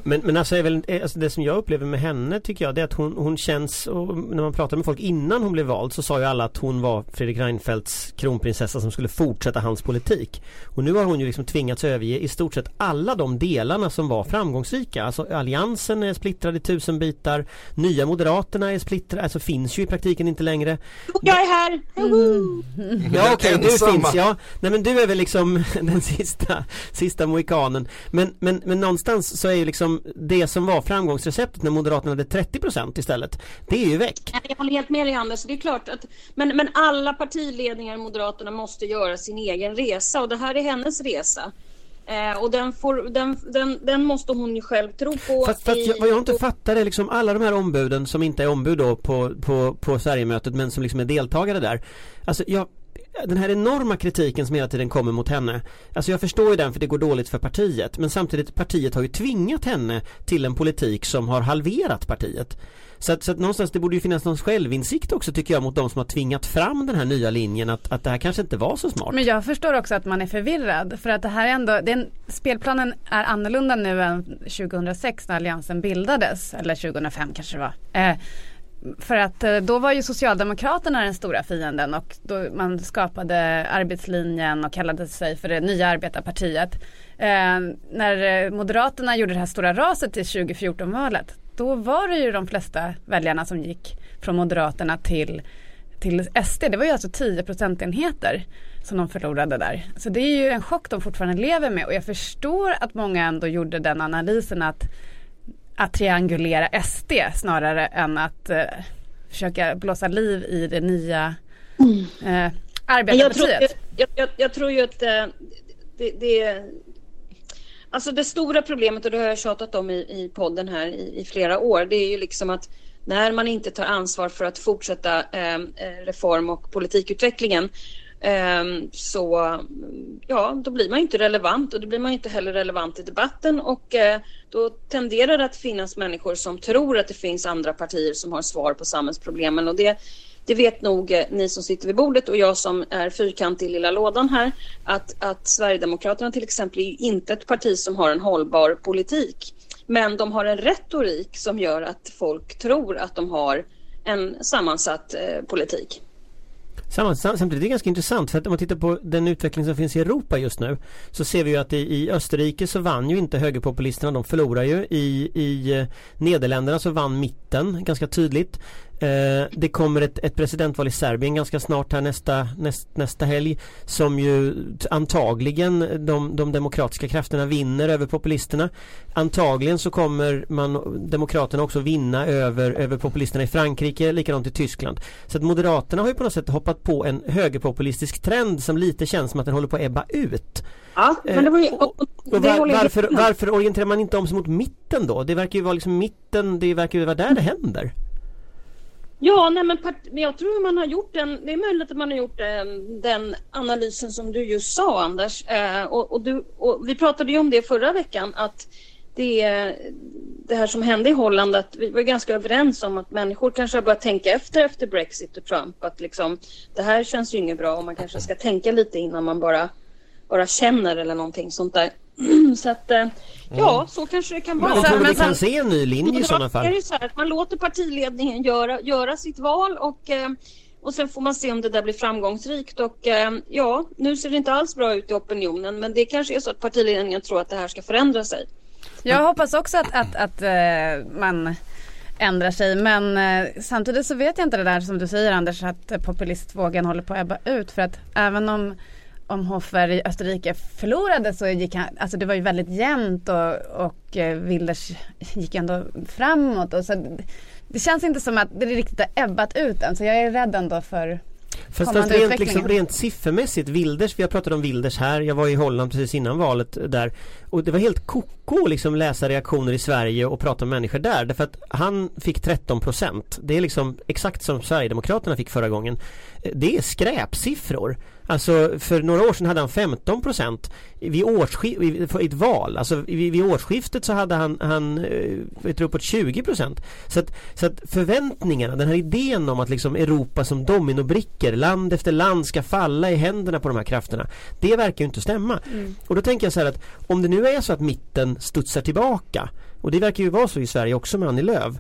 men, 0.04 0.22
men 0.24 0.38
alltså, 0.38 0.56
är 0.56 0.64
väl, 0.64 0.84
alltså 1.02 1.20
det 1.20 1.30
som 1.30 1.44
jag 1.44 1.58
upplever 1.58 1.86
med 1.86 2.00
henne 2.00 2.40
tycker 2.40 2.66
jag 2.66 2.76
det 2.76 2.82
är 2.82 2.86
att 2.86 2.94
hon, 2.94 3.14
hon 3.18 3.38
känns 3.38 3.88
och 3.88 4.18
när 4.18 4.44
man 4.44 4.54
pratar 4.54 4.78
med 4.78 4.86
folk 4.86 5.00
innan 5.00 5.44
hon 5.44 5.52
blev 5.52 5.66
vald 5.66 5.94
så 5.94 6.04
sa 6.04 6.20
ju 6.20 6.26
alla 6.26 6.44
att 6.44 6.58
hon 6.58 6.82
var 6.82 7.04
Fredrik 7.14 7.38
Reinfeldts 7.38 8.14
kronprinsessa 8.18 8.82
som 8.82 8.92
skulle 8.92 9.08
fortsätta 9.08 9.60
hans 9.60 9.82
politik. 9.82 10.42
Och 10.66 10.84
nu 10.84 10.94
har 10.94 11.04
hon 11.04 11.20
ju 11.20 11.26
liksom 11.26 11.46
tvingats 11.46 11.84
överge 11.84 12.20
i 12.20 12.28
stort 12.28 12.54
sett 12.54 12.68
alla 12.78 13.16
de 13.16 13.40
delarna 13.40 13.90
som 13.90 14.08
var 14.08 14.24
framgångsrika. 14.24 15.04
Alltså 15.04 15.28
alliansen 15.34 16.04
är 16.04 16.14
splittrad 16.14 16.56
i 16.56 16.60
tusen 16.60 17.00
bitar. 17.00 17.46
Nya 17.76 18.06
moderaterna 18.06 18.72
är 18.72 18.80
splittrade, 18.80 19.24
alltså 19.24 19.40
finns 19.40 19.78
ju 19.78 19.84
i 19.84 19.86
praktiken 19.86 20.28
inte 20.28 20.44
längre. 20.44 20.78
Jag 21.22 21.42
är 21.42 21.48
här! 21.48 21.82
Mm. 21.96 22.64
Ja 23.14 23.34
okej, 23.34 23.56
okay, 23.56 23.70
du 23.70 23.92
finns 23.92 24.14
ja. 24.14 24.36
Nej 24.60 24.72
men 24.72 24.84
du 24.84 25.02
är 25.02 25.08
väl 25.08 25.18
liksom 25.18 25.64
den 25.74 26.02
sista, 26.02 26.66
sista 26.92 27.28
mohikanen. 27.28 27.88
Men, 28.12 28.34
men, 28.40 28.62
men 28.66 28.80
någonstans 28.94 29.42
så 29.42 29.48
är 29.48 29.54
ju 29.54 29.66
liksom 29.66 30.02
det 30.16 30.48
som 30.48 30.66
var 30.66 30.82
framgångsreceptet 30.82 31.64
när 31.64 31.72
Moderaterna 31.72 32.12
hade 32.12 32.24
30% 32.24 33.00
istället. 33.00 33.42
Det 33.68 33.84
är 33.84 33.90
ju 33.90 33.98
väck. 33.98 34.34
Jag 34.50 34.56
håller 34.56 34.72
helt 34.72 34.90
med 34.90 35.08
dig 35.08 35.16
Anders. 35.16 35.44
Det 35.44 35.54
är 35.54 35.58
klart 35.58 35.90
att 35.90 36.06
men, 36.36 36.58
men 36.58 36.70
alla 36.74 37.14
partiledningar 37.14 37.94
i 37.94 37.98
Moderaterna 37.98 38.52
måste 38.52 38.86
göra 38.86 39.18
sin 39.18 39.38
egen 39.38 39.76
resa 39.76 40.22
och 40.22 40.30
det 40.30 40.36
här 40.36 40.56
är 40.56 40.64
hennes 40.64 41.02
resa. 41.02 41.52
Eh, 42.06 42.44
och 42.44 42.52
den, 42.52 42.74
får, 42.74 42.96
den, 43.10 43.38
den, 43.54 43.80
den, 43.82 44.04
måste 44.04 44.32
hon 44.32 44.56
ju 44.56 44.62
själv 44.62 44.92
tro 44.92 45.12
på. 45.12 45.46
Fast, 45.46 45.64
fast 45.64 45.88
jag, 45.88 46.00
vad 46.00 46.10
jag 46.10 46.18
inte 46.18 46.34
fattar 46.34 46.76
är 46.76 46.86
liksom 46.86 47.10
alla 47.10 47.34
de 47.34 47.42
här 47.42 47.54
ombuden 47.54 48.08
som 48.08 48.24
inte 48.24 48.44
är 48.44 48.48
ombud 48.48 48.78
då 48.78 48.96
på, 48.96 49.32
på, 49.42 49.74
på 49.74 50.00
Sverigemötet 50.00 50.54
men 50.54 50.72
som 50.72 50.84
liksom 50.84 51.00
är 51.00 51.06
deltagare 51.06 51.60
där. 51.60 51.82
Alltså 52.26 52.44
jag 52.48 52.68
den 53.26 53.38
här 53.38 53.50
enorma 53.50 53.98
kritiken 53.98 54.48
som 54.48 54.56
hela 54.56 54.68
tiden 54.68 54.90
kommer 54.90 55.12
mot 55.12 55.30
henne 55.30 55.62
Alltså 55.94 56.12
jag 56.12 56.20
förstår 56.20 56.50
ju 56.50 56.56
den 56.56 56.74
för 56.74 56.80
det 56.80 56.88
går 56.88 56.98
dåligt 56.98 57.30
för 57.30 57.40
partiet 57.40 57.98
Men 57.98 58.10
samtidigt 58.10 58.56
partiet 58.56 58.96
har 58.96 59.02
ju 59.02 59.08
tvingat 59.08 59.66
henne 59.66 60.02
till 60.26 60.46
en 60.46 60.56
politik 60.56 61.06
som 61.06 61.30
har 61.30 61.42
halverat 61.42 62.08
partiet 62.08 62.58
så 63.04 63.12
att, 63.12 63.24
så 63.24 63.32
att 63.32 63.40
någonstans 63.40 63.72
det 63.72 63.80
borde 63.80 63.96
ju 63.96 64.02
finnas 64.02 64.26
någon 64.26 64.38
självinsikt 64.38 65.12
också 65.12 65.32
tycker 65.32 65.54
jag 65.54 65.64
mot 65.64 65.76
de 65.76 65.90
som 65.90 66.00
har 66.00 66.06
tvingat 66.06 66.46
fram 66.46 66.86
den 66.86 66.96
här 66.96 67.06
nya 67.06 67.30
linjen 67.30 67.70
att, 67.70 67.92
att 67.92 68.04
det 68.04 68.10
här 68.10 68.18
kanske 68.18 68.42
inte 68.42 68.58
var 68.58 68.76
så 68.76 68.90
smart. 68.90 69.16
Men 69.16 69.24
jag 69.24 69.46
förstår 69.46 69.74
också 69.74 69.96
att 69.96 70.06
man 70.06 70.22
är 70.22 70.28
förvirrad 70.28 71.00
för 71.00 71.10
att 71.10 71.22
det 71.22 71.30
här 71.30 71.48
är 71.48 71.52
ändå, 71.52 71.80
den, 71.84 72.08
spelplanen 72.28 72.94
är 73.10 73.24
annorlunda 73.24 73.76
nu 73.76 74.02
än 74.02 74.26
2006 74.40 75.28
när 75.28 75.36
alliansen 75.36 75.82
bildades 75.82 76.54
eller 76.54 76.76
2005 76.76 77.34
kanske 77.34 77.58
det 77.58 77.62
var. 77.62 77.74
Eh, 78.02 78.18
för 79.00 79.16
att 79.16 79.44
eh, 79.44 79.58
då 79.58 79.80
var 79.80 79.92
ju 79.92 80.04
Socialdemokraterna 80.04 81.04
den 81.04 81.14
stora 81.14 81.44
fienden 81.44 81.94
och 81.94 82.16
då 82.24 82.46
man 82.54 82.80
skapade 82.80 83.68
arbetslinjen 83.68 84.66
och 84.66 84.74
kallade 84.74 85.08
sig 85.08 85.36
för 85.36 85.50
det 85.50 85.60
nya 85.60 85.88
arbetarpartiet. 85.88 86.76
Eh, 87.18 87.60
när 87.92 88.44
eh, 88.46 88.52
Moderaterna 88.52 89.18
gjorde 89.18 89.34
det 89.34 89.40
här 89.40 89.46
stora 89.46 89.74
raset 89.74 90.14
till 90.14 90.24
2014-valet 90.24 91.36
då 91.56 91.76
var 91.76 92.08
det 92.08 92.18
ju 92.18 92.32
de 92.32 92.48
flesta 92.48 92.94
väljarna 93.06 93.46
som 93.46 93.60
gick 93.60 93.98
från 94.22 94.36
Moderaterna 94.36 94.98
till, 94.98 95.42
till 96.00 96.28
SD. 96.46 96.64
Det 96.72 96.78
var 96.78 96.86
ju 96.86 96.92
alltså 96.92 97.10
10 97.10 97.44
procentenheter 97.44 98.46
som 98.84 98.98
de 98.98 99.10
förlorade 99.10 99.58
där. 99.58 99.86
Så 99.98 100.10
det 100.10 100.20
är 100.20 100.38
ju 100.38 100.50
en 100.50 100.62
chock 100.62 100.90
de 100.90 101.02
fortfarande 101.02 101.42
lever 101.42 101.70
med 101.70 101.86
och 101.86 101.94
jag 101.94 102.04
förstår 102.04 102.74
att 102.80 102.94
många 102.94 103.26
ändå 103.26 103.48
gjorde 103.48 103.80
den 103.80 104.02
analysen 104.02 104.62
att 104.62 104.84
att 105.76 105.94
triangulera 105.94 106.82
SD 106.84 107.12
snarare 107.36 107.86
än 107.86 108.18
att 108.18 108.50
eh, 108.50 108.64
försöka 109.30 109.76
blåsa 109.76 110.08
liv 110.08 110.44
i 110.44 110.68
det 110.68 110.82
nya 110.82 111.36
eh, 112.26 112.52
arbetarpartiet. 112.86 113.78
Jag, 113.98 114.08
jag, 114.08 114.10
jag, 114.16 114.30
jag, 114.38 114.54
tror 114.54 114.72
ju 114.72 114.82
att 114.82 115.02
eh, 115.02 115.26
det, 115.98 116.12
det, 116.20 116.64
Alltså 117.94 118.12
det 118.12 118.24
stora 118.24 118.62
problemet, 118.62 119.06
och 119.06 119.12
det 119.12 119.18
har 119.18 119.26
jag 119.26 119.38
tjatat 119.38 119.76
om 119.76 119.90
i, 119.90 119.94
i 119.94 120.32
podden 120.34 120.68
här 120.68 120.88
i, 120.88 121.20
i, 121.20 121.26
flera 121.26 121.60
år, 121.60 121.86
det 121.86 121.96
är 121.96 122.10
ju 122.10 122.18
liksom 122.18 122.50
att 122.50 122.70
när 123.06 123.32
man 123.32 123.48
inte 123.48 123.72
tar 123.72 123.86
ansvar 123.86 124.30
för 124.30 124.46
att 124.46 124.60
fortsätta 124.60 125.20
eh, 125.20 125.56
eh 125.56 126.06
reform 126.06 126.50
och 126.50 126.72
politikutvecklingen 126.72 127.70
Ehm, 128.26 128.90
så 128.92 129.60
ja, 130.28 130.62
då 130.64 130.72
blir 130.72 130.90
man 130.90 131.00
inte 131.00 131.18
relevant 131.18 131.74
och 131.74 131.82
då 131.82 131.88
blir 131.88 132.00
man 132.00 132.12
inte 132.12 132.30
heller 132.30 132.54
relevant 132.54 133.00
i 133.00 133.04
debatten 133.04 133.60
och 133.60 133.96
eh, 133.96 134.22
då 134.50 134.70
tenderar 134.70 135.38
det 135.38 135.46
att 135.46 135.56
finnas 135.56 135.98
människor 135.98 136.36
som 136.36 136.58
tror 136.58 136.98
att 136.98 137.08
det 137.08 137.14
finns 137.14 137.46
andra 137.46 137.74
partier 137.74 138.14
som 138.14 138.32
har 138.32 138.42
svar 138.42 138.74
på 138.74 138.86
samhällsproblemen 138.86 139.68
och 139.68 139.76
det, 139.76 139.98
det 140.46 140.56
vet 140.56 140.82
nog 140.82 141.12
eh, 141.12 141.26
ni 141.30 141.50
som 141.50 141.64
sitter 141.64 141.88
vid 141.88 141.96
bordet 141.96 142.30
och 142.30 142.38
jag 142.38 142.58
som 142.58 142.86
är 142.90 143.10
fyrkantig 143.10 143.66
i 143.66 143.70
lilla 143.70 143.92
lådan 143.92 144.30
här 144.30 144.52
att, 144.84 145.16
att 145.20 145.48
Sverigedemokraterna 145.48 146.32
till 146.32 146.44
exempel 146.44 146.82
är 146.82 147.02
inte 147.02 147.34
ett 147.34 147.46
parti 147.46 147.78
som 147.78 147.96
har 147.96 148.12
en 148.12 148.22
hållbar 148.22 148.76
politik. 148.76 149.54
Men 149.86 150.18
de 150.18 150.32
har 150.32 150.46
en 150.46 150.58
retorik 150.58 151.38
som 151.38 151.60
gör 151.60 151.82
att 151.82 152.12
folk 152.20 152.58
tror 152.58 152.98
att 152.98 153.16
de 153.16 153.30
har 153.30 153.66
en 154.04 154.44
sammansatt 154.44 155.14
eh, 155.14 155.42
politik. 155.48 156.02
Samtidigt 156.94 157.54
är 157.54 157.60
det 157.60 157.68
ganska 157.68 157.90
intressant 157.90 158.32
för 158.32 158.38
att 158.38 158.48
om 158.48 158.52
man 158.52 158.58
tittar 158.58 158.76
på 158.76 159.00
den 159.04 159.28
utveckling 159.28 159.66
som 159.66 159.76
finns 159.76 159.96
i 159.96 160.00
Europa 160.00 160.38
just 160.38 160.60
nu 160.60 160.78
så 161.12 161.26
ser 161.26 161.44
vi 161.44 161.52
ju 161.52 161.58
att 161.58 161.74
i, 161.74 161.78
i 161.78 162.12
Österrike 162.12 162.68
så 162.68 162.80
vann 162.80 163.10
ju 163.10 163.18
inte 163.18 163.38
högerpopulisterna, 163.38 164.12
de 164.12 164.24
förlorar 164.24 164.64
ju. 164.64 164.88
I, 164.90 165.32
i 165.34 165.80
eh, 165.80 165.86
Nederländerna 166.18 166.80
så 166.80 166.92
vann 166.92 167.20
mitten 167.20 167.84
ganska 167.84 168.08
tydligt. 168.08 168.60
Eh, 169.00 169.48
det 169.52 169.70
kommer 169.70 170.02
ett, 170.02 170.20
ett, 170.24 170.36
presidentval 170.36 170.88
i 170.88 170.92
Serbien 170.92 171.36
ganska 171.36 171.60
snart 171.60 171.94
här 171.94 172.02
nästa, 172.02 172.48
näst, 172.58 172.88
nästa 172.98 173.26
helg 173.26 173.58
som 173.86 174.20
ju 174.20 174.56
antagligen 174.92 176.06
de, 176.06 176.36
de 176.36 176.52
demokratiska 176.52 177.08
krafterna 177.08 177.46
vinner 177.46 177.90
över 177.90 178.06
populisterna. 178.06 178.70
Antagligen 179.14 179.80
så 179.80 179.92
kommer 179.92 180.46
man 180.50 181.00
Demokraterna 181.10 181.64
också 181.64 181.80
vinna 181.80 182.26
över, 182.26 182.72
över 182.72 182.98
populisterna 182.98 183.44
i 183.44 183.48
Frankrike, 183.48 184.12
likadant 184.12 184.48
i 184.48 184.52
Tyskland. 184.52 185.00
Så 185.28 185.38
att 185.38 185.44
Moderaterna 185.44 186.02
har 186.02 186.10
ju 186.10 186.16
på 186.16 186.24
något 186.24 186.34
sätt 186.34 186.50
hoppat 186.50 186.84
på 186.84 187.06
en 187.06 187.24
högerpopulistisk 187.28 188.22
trend 188.22 188.64
som 188.64 188.78
lite 188.78 189.06
känns 189.06 189.32
som 189.32 189.40
att 189.40 189.46
den 189.46 189.56
håller 189.56 189.68
på 189.68 189.76
att 189.76 189.82
ebba 189.82 190.06
ut. 190.10 190.64
Ja, 190.96 191.16
men 191.24 191.44
det 191.44 191.50
var 191.50 191.60
ju, 191.60 191.70
och, 191.70 192.02
och, 192.02 192.08
och 192.26 192.44
var, 192.44 192.74
varför, 192.74 193.08
varför 193.12 193.50
orienterar 193.50 193.86
man 193.86 194.00
inte 194.00 194.18
om 194.18 194.28
sig 194.28 194.38
mot 194.38 194.48
mitten 194.48 195.08
då? 195.08 195.24
Det 195.24 195.36
verkar 195.36 195.60
ju 195.60 195.64
vara 195.64 195.74
liksom 195.74 195.98
mitten, 195.98 196.60
det 196.60 196.74
verkar 196.74 197.00
ju 197.00 197.06
vara 197.06 197.16
där 197.16 197.36
det 197.36 197.42
händer. 197.42 197.94
Ja, 199.26 199.50
nej 199.50 199.64
men, 199.64 199.78
men 200.12 200.24
jag 200.24 200.38
tror 200.38 200.64
man 200.64 200.78
har 200.78 200.86
gjort 200.86 201.14
den, 201.14 201.46
det 201.46 201.54
är 201.54 201.58
möjligt 201.58 201.92
att 201.92 201.98
man 201.98 202.12
har 202.12 202.18
gjort 202.18 202.38
den, 202.38 203.02
den 203.02 203.36
analysen 203.52 204.12
som 204.12 204.32
du 204.32 204.46
just 204.46 204.74
sa 204.76 205.04
Anders. 205.04 205.48
Eh, 205.48 205.84
och, 205.84 206.12
och, 206.12 206.22
du, 206.22 206.46
och 206.58 206.88
vi 206.88 206.96
pratade 206.96 207.32
ju 207.32 207.38
om 207.38 207.50
det 207.50 207.68
förra 207.68 207.94
veckan 207.94 208.34
att 208.36 208.68
det, 209.16 209.76
det 210.48 210.56
här 210.56 210.68
som 210.68 210.82
hände 210.82 211.10
i 211.10 211.14
Holland, 211.14 211.56
att 211.56 211.76
vi 211.76 211.90
var 211.90 212.02
ganska 212.02 212.34
överens 212.34 212.84
om 212.84 212.98
att 212.98 213.12
människor 213.12 213.52
kanske 213.52 213.78
har 213.78 213.82
börjat 213.82 214.02
tänka 214.02 214.32
efter 214.32 214.66
efter 214.66 214.88
Brexit 214.88 215.38
och 215.38 215.46
Trump. 215.46 215.84
Att 215.84 216.00
liksom, 216.00 216.38
det 216.76 216.82
här 216.82 217.04
känns 217.04 217.34
ju 217.34 217.38
inget 217.38 217.58
bra 217.58 217.78
och 217.78 217.86
man 217.86 217.96
kanske 217.96 218.22
ska 218.22 218.36
tänka 218.36 218.72
lite 218.72 219.00
innan 219.00 219.24
man 219.24 219.40
bara, 219.40 219.70
bara 220.28 220.48
känner 220.48 220.98
eller 220.98 221.16
någonting 221.16 221.52
sånt 221.52 221.74
där. 221.74 221.90
Så 222.58 222.70
att, 222.70 222.92
eh, 222.92 223.08
ja, 223.58 223.86
så 223.90 224.06
kanske 224.06 224.36
det 224.36 224.42
kan 224.42 224.60
vara. 224.60 224.76
Men 224.76 224.84
tror 224.84 225.00
du 225.00 225.06
vi 225.06 225.16
kan 225.16 225.36
se 225.36 225.58
en 225.58 225.70
ny 225.70 225.86
linje 225.86 226.20
i 226.20 226.24
sådana 226.24 226.46
Det 226.46 226.58
är 226.60 226.64
fall? 226.64 226.74
ju 226.74 226.82
så 226.82 226.94
här 226.94 227.06
att 227.06 227.18
man 227.18 227.28
låter 227.28 227.58
partiledningen 227.58 228.44
göra, 228.44 228.82
göra 228.82 229.18
sitt 229.18 229.40
val 229.40 229.78
och, 229.78 230.10
eh, 230.10 230.30
och 230.82 230.94
sen 230.94 231.10
får 231.10 231.22
man 231.22 231.36
se 231.36 231.52
om 231.52 231.62
det 231.62 231.70
där 231.70 231.82
blir 231.82 231.94
framgångsrikt. 231.94 232.80
Och 232.80 233.08
eh, 233.08 233.32
ja, 233.50 233.86
nu 233.98 234.18
ser 234.18 234.30
det 234.30 234.38
inte 234.38 234.54
alls 234.54 234.76
bra 234.76 234.96
ut 234.96 235.12
i 235.12 235.14
opinionen 235.14 235.80
men 235.80 235.94
det 235.94 236.06
kanske 236.06 236.36
är 236.36 236.40
så 236.40 236.50
att 236.50 236.60
partiledningen 236.60 237.22
tror 237.22 237.42
att 237.42 237.50
det 237.50 237.56
här 237.56 237.68
ska 237.68 237.82
förändra 237.82 238.24
sig. 238.24 238.46
Jag 239.04 239.28
hoppas 239.28 239.54
också 239.54 239.78
att, 239.78 239.94
att, 239.94 240.16
att 240.16 240.42
eh, 240.42 241.20
man 241.20 241.56
ändrar 242.18 242.52
sig 242.52 242.76
men 242.76 243.18
eh, 243.18 243.48
samtidigt 243.62 244.06
så 244.06 244.16
vet 244.16 244.38
jag 244.38 244.46
inte 244.46 244.58
det 244.58 244.64
där 244.64 244.82
som 244.82 244.98
du 244.98 245.08
säger 245.08 245.32
Anders 245.32 245.64
att 245.64 246.04
populistvågen 246.06 246.86
håller 246.86 247.02
på 247.02 247.14
att 247.14 247.20
ebba 247.20 247.38
ut 247.46 247.72
för 247.72 247.82
att 247.82 248.00
även 248.16 248.50
om 248.50 248.76
om 249.28 249.46
Hofer 249.46 249.88
i 249.88 250.02
Österrike 250.06 250.54
förlorade 250.54 251.34
så 251.34 251.48
gick 251.48 251.76
han, 251.76 251.98
alltså 251.98 252.18
det 252.18 252.26
var 252.26 252.34
ju 252.34 252.42
väldigt 252.42 252.70
jämnt 252.70 253.30
och, 253.30 253.56
och 253.86 254.18
eh, 254.18 254.38
Wilders 254.38 254.92
gick 255.34 255.56
ändå 255.56 255.84
framåt 256.08 256.74
och 256.74 256.86
så 256.86 257.18
det, 257.68 257.80
känns 257.80 258.04
inte 258.04 258.20
som 258.20 258.38
att 258.38 258.60
det 258.60 258.66
riktigt 258.66 259.00
har 259.00 259.24
ebbat 259.24 259.58
ut 259.58 259.82
än 259.82 259.96
så 259.96 260.04
jag 260.04 260.16
är 260.16 260.32
rädd 260.32 260.56
ändå 260.56 260.82
för 260.82 261.20
Fast, 261.70 261.94
fast 261.94 262.12
rent, 262.12 262.40
liksom, 262.40 262.68
rent 262.68 262.92
siffermässigt, 262.92 263.70
Wilders, 263.70 264.20
vi 264.20 264.24
har 264.24 264.30
pratat 264.30 264.54
om 264.54 264.62
Wilders 264.62 264.98
här, 264.98 265.22
jag 265.22 265.36
var 265.36 265.48
i 265.48 265.56
Holland 265.56 265.92
precis 265.92 266.16
innan 266.16 266.38
valet 266.38 266.78
där 266.88 267.12
och 267.50 267.64
det 267.64 267.72
var 267.72 267.80
helt 267.80 268.08
koko 268.08 268.68
liksom 268.68 268.96
läsa 268.96 269.30
reaktioner 269.30 269.74
i 269.74 269.80
Sverige 269.80 270.26
och 270.26 270.40
prata 270.40 270.66
med 270.66 270.76
människor 270.76 271.00
där 271.00 271.26
därför 271.26 271.44
att 271.44 271.58
han 271.70 272.10
fick 272.18 272.40
13 272.40 272.80
procent. 272.80 273.40
Det 273.44 273.58
är 273.58 273.62
liksom 273.62 273.98
exakt 274.08 274.44
som 274.44 274.62
Sverigedemokraterna 274.62 275.36
fick 275.36 275.50
förra 275.50 275.70
gången. 275.70 275.98
Eh, 276.42 276.52
Det 276.56 276.78
är 276.78 276.82
skräpsiffror. 276.82 277.98
Alltså 278.34 278.80
för 278.80 279.02
några 279.02 279.22
år 279.22 279.34
sedan 279.34 279.48
hade 279.48 279.60
han 279.60 279.70
15 279.70 280.22
procent 280.22 280.72
vid 281.00 281.24
årsskiftet, 281.24 282.22
i 282.22 282.26
ett 282.26 282.34
val, 282.34 282.78
alltså 282.78 282.96
vid, 282.96 283.32
vid 283.32 283.46
årsskiftet 283.46 284.06
så 284.06 284.14
hade 284.14 284.36
han, 284.36 284.58
han 284.62 284.98
eh, 284.98 285.38
vet 285.62 285.78
du, 285.78 285.84
uppåt 285.84 286.02
20 286.02 286.44
procent. 286.44 286.82
Så 287.08 287.20
att, 287.20 287.32
så 287.54 287.66
att 287.66 287.82
förväntningarna, 287.86 288.76
den 288.76 288.88
här 288.88 288.96
idén 288.96 289.50
om 289.50 289.60
att 289.60 289.70
liksom 289.70 289.96
Europa 289.96 290.46
som 290.46 290.66
dominobrickor, 290.66 291.52
land 291.52 291.94
efter 291.94 292.12
land 292.12 292.46
ska 292.46 292.64
falla 292.64 293.12
i 293.12 293.16
händerna 293.16 293.60
på 293.60 293.68
de 293.68 293.78
här 293.78 293.84
krafterna. 293.84 294.28
Det 294.60 294.76
verkar 294.76 295.06
ju 295.06 295.06
inte 295.06 295.22
stämma. 295.22 295.60
Och 296.08 296.16
då 296.16 296.22
tänker 296.22 296.46
jag 296.46 296.54
så 296.54 296.60
här 296.60 296.68
att 296.68 296.82
om 297.08 297.22
det 297.22 297.28
nu 297.28 297.48
är 297.48 297.62
så 297.62 297.74
att 297.74 297.80
mitten 297.80 298.38
studsar 298.40 298.82
tillbaka 298.82 299.50
och 299.82 299.92
det 299.92 300.00
verkar 300.00 300.24
ju 300.24 300.30
vara 300.30 300.48
så 300.48 300.60
i 300.60 300.68
Sverige 300.68 300.94
också 300.94 301.18
med 301.18 301.30
Annie 301.30 301.42
Lööf. 301.42 301.74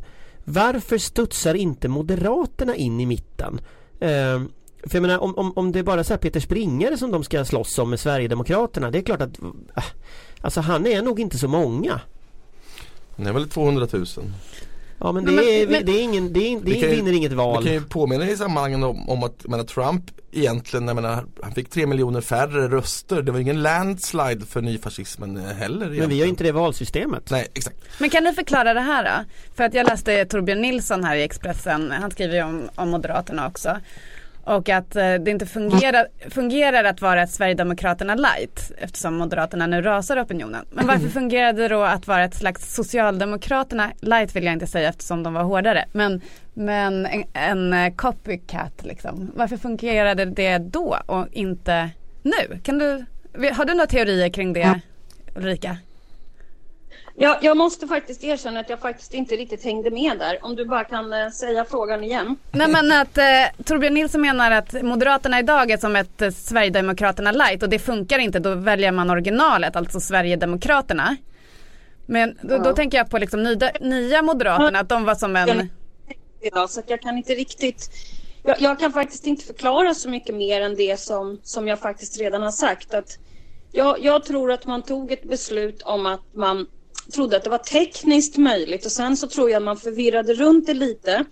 Varför 0.43 0.97
studsar 0.97 1.53
inte 1.53 1.87
Moderaterna 1.87 2.75
in 2.75 2.99
i 2.99 3.05
mitten? 3.05 3.59
Eh, 3.99 4.41
för 4.87 4.95
jag 4.95 5.01
menar 5.01 5.17
om, 5.19 5.37
om, 5.37 5.53
om 5.57 5.71
det 5.71 5.79
är 5.79 5.83
bara 5.83 6.03
så 6.03 6.13
här 6.13 6.17
Peter 6.17 6.39
Springare 6.39 6.97
som 6.97 7.11
de 7.11 7.23
ska 7.23 7.45
slåss 7.45 7.79
om 7.79 7.89
med 7.89 7.99
Sverigedemokraterna 7.99 8.91
Det 8.91 8.97
är 8.97 9.01
klart 9.01 9.21
att 9.21 9.39
äh, 9.77 9.83
Alltså 10.41 10.61
han 10.61 10.87
är 10.87 11.01
nog 11.01 11.19
inte 11.19 11.37
så 11.37 11.47
många 11.47 12.01
Det 13.15 13.29
är 13.29 13.33
väl 13.33 13.49
200 13.49 13.87
000. 13.91 14.05
Ja 14.99 15.11
men 15.11 15.23
Men- 15.23 15.35
det, 15.35 15.61
är, 15.61 15.67
men- 15.67 15.85
det, 15.85 15.91
är 15.91 16.01
ingen, 16.03 16.33
det, 16.33 16.39
är, 16.39 16.59
det 16.59 16.61
Vi 16.65 16.81
kan 16.81 16.89
ju- 16.89 16.95
vinner 16.95 17.11
inget 17.11 17.31
Vi 17.31 17.35
val 17.35 17.63
kan 17.63 17.73
ju 17.73 17.81
påminna 17.81 18.29
i 18.29 18.37
sammanhanget 18.37 18.83
om, 18.83 19.09
om 19.09 19.23
att 19.23 19.47
menar, 19.47 19.63
Trump 19.63 20.03
egentligen, 20.31 20.87
jag 20.87 20.95
menar, 20.95 21.25
han 21.43 21.51
fick 21.51 21.69
tre 21.69 21.87
miljoner 21.87 22.21
färre 22.21 22.67
röster. 22.67 23.21
Det 23.21 23.31
var 23.31 23.39
ingen 23.39 23.61
landslide 23.61 24.45
för 24.45 24.61
nyfascismen 24.61 25.37
heller. 25.37 25.79
Men 25.79 25.89
vi 25.89 25.95
egentligen. 25.95 26.21
har 26.21 26.27
inte 26.29 26.43
det 26.43 26.51
valsystemet 26.51 27.29
Nej, 27.31 27.47
exakt. 27.53 27.77
Men 27.99 28.09
kan 28.09 28.23
du 28.23 28.33
förklara 28.33 28.73
det 28.73 28.79
här 28.81 29.03
då? 29.03 29.25
För 29.55 29.63
att 29.63 29.73
jag 29.73 29.87
läste 29.87 30.25
Torbjörn 30.25 30.61
Nilsson 30.61 31.03
här 31.03 31.15
i 31.15 31.23
Expressen, 31.23 31.91
han 31.91 32.11
skriver 32.11 32.35
ju 32.35 32.43
om, 32.43 32.69
om 32.75 32.89
Moderaterna 32.89 33.47
också. 33.47 33.77
Och 34.43 34.69
att 34.69 34.95
eh, 34.95 35.13
det 35.13 35.31
inte 35.31 35.45
fungerar, 35.45 36.07
fungerar 36.29 36.83
att 36.83 37.01
vara 37.01 37.23
ett 37.23 37.31
Sverigedemokraterna 37.31 38.15
light 38.15 38.71
eftersom 38.77 39.15
Moderaterna 39.15 39.67
nu 39.67 39.81
rasar 39.81 40.23
opinionen. 40.23 40.65
Men 40.69 40.87
varför 40.87 41.09
fungerade 41.09 41.61
det 41.61 41.67
då 41.67 41.81
att 41.83 42.07
vara 42.07 42.23
ett 42.23 42.35
slags 42.35 42.75
Socialdemokraterna 42.75 43.91
light 43.99 44.35
vill 44.35 44.43
jag 44.43 44.53
inte 44.53 44.67
säga 44.67 44.89
eftersom 44.89 45.23
de 45.23 45.33
var 45.33 45.43
hårdare. 45.43 45.85
Men, 45.91 46.21
men 46.53 47.05
en, 47.05 47.23
en 47.33 47.73
eh, 47.73 47.93
copycat 47.95 48.83
liksom. 48.83 49.31
Varför 49.35 49.57
fungerade 49.57 50.25
det 50.25 50.57
då 50.57 50.97
och 51.05 51.27
inte 51.31 51.89
nu? 52.21 52.59
Kan 52.63 52.79
du, 52.79 53.05
har 53.53 53.65
du 53.65 53.73
några 53.73 53.87
teorier 53.87 54.29
kring 54.29 54.53
det 54.53 54.79
Ulrika? 55.35 55.77
Jag, 57.15 57.37
jag 57.43 57.57
måste 57.57 57.87
faktiskt 57.87 58.23
erkänna 58.23 58.59
att 58.59 58.69
jag 58.69 58.79
faktiskt 58.79 59.13
inte 59.13 59.35
riktigt 59.35 59.63
hängde 59.63 59.91
med 59.91 60.19
där. 60.19 60.39
Om 60.41 60.55
du 60.55 60.65
bara 60.65 60.83
kan 60.83 61.13
eh, 61.13 61.29
säga 61.29 61.65
frågan 61.65 62.03
igen. 62.03 62.35
Nej 62.51 62.67
men 62.67 62.91
att 62.91 63.17
eh, 63.17 63.23
Torbjörn 63.65 63.93
Nilsson 63.93 64.21
menar 64.21 64.51
att 64.51 64.73
Moderaterna 64.83 65.39
idag 65.39 65.71
är 65.71 65.77
som 65.77 65.95
ett 65.95 66.21
eh, 66.21 66.29
Sverigedemokraterna 66.29 67.31
light 67.31 67.63
och 67.63 67.69
det 67.69 67.79
funkar 67.79 68.19
inte. 68.19 68.39
Då 68.39 68.55
väljer 68.55 68.91
man 68.91 69.09
originalet, 69.09 69.75
alltså 69.75 69.99
Sverigedemokraterna. 69.99 71.15
Men 72.05 72.37
då, 72.41 72.57
då 72.57 72.69
Ja. 72.69 72.73
tänker 72.73 72.97
jag 72.97 73.09
på 73.09 73.17
liksom 73.17 73.43
nya, 73.43 73.71
nya 73.81 74.21
Moderaterna, 74.21 74.79
att 74.79 74.89
de 74.89 75.05
var 75.05 75.15
som 75.15 75.35
en... 75.35 75.69
Ja, 76.41 76.67
så 76.67 76.81
jag 76.87 77.01
kan 77.01 77.17
inte 77.17 77.33
riktigt 77.33 77.89
jag, 78.43 78.61
jag 78.61 78.79
kan 78.79 78.93
faktiskt 78.93 79.27
inte 79.27 79.45
förklara 79.45 79.93
så 79.93 80.09
mycket 80.09 80.35
mer 80.35 80.61
än 80.61 80.75
det 80.75 80.99
som, 80.99 81.39
som 81.43 81.67
jag 81.67 81.79
faktiskt 81.79 82.19
redan 82.19 82.41
har 82.43 82.51
sagt. 82.51 82.93
Att 82.93 83.17
jag, 83.71 84.03
jag 84.03 84.23
tror 84.25 84.51
att 84.51 84.65
man 84.65 84.81
tog 84.81 85.11
ett 85.11 85.23
beslut 85.23 85.81
om 85.81 86.05
att 86.05 86.21
man 86.35 86.67
trodde 87.11 87.37
att 87.37 87.43
det 87.43 87.49
var 87.49 87.57
tekniskt 87.57 88.37
möjligt 88.37 88.85
och 88.85 88.91
sen 88.91 89.17
så 89.17 89.27
tror 89.27 89.49
jag 89.49 89.57
att 89.57 89.63
man 89.63 89.77
förvirrade 89.77 90.33
runt 90.33 90.65
det 90.65 90.73
lite 90.73 91.25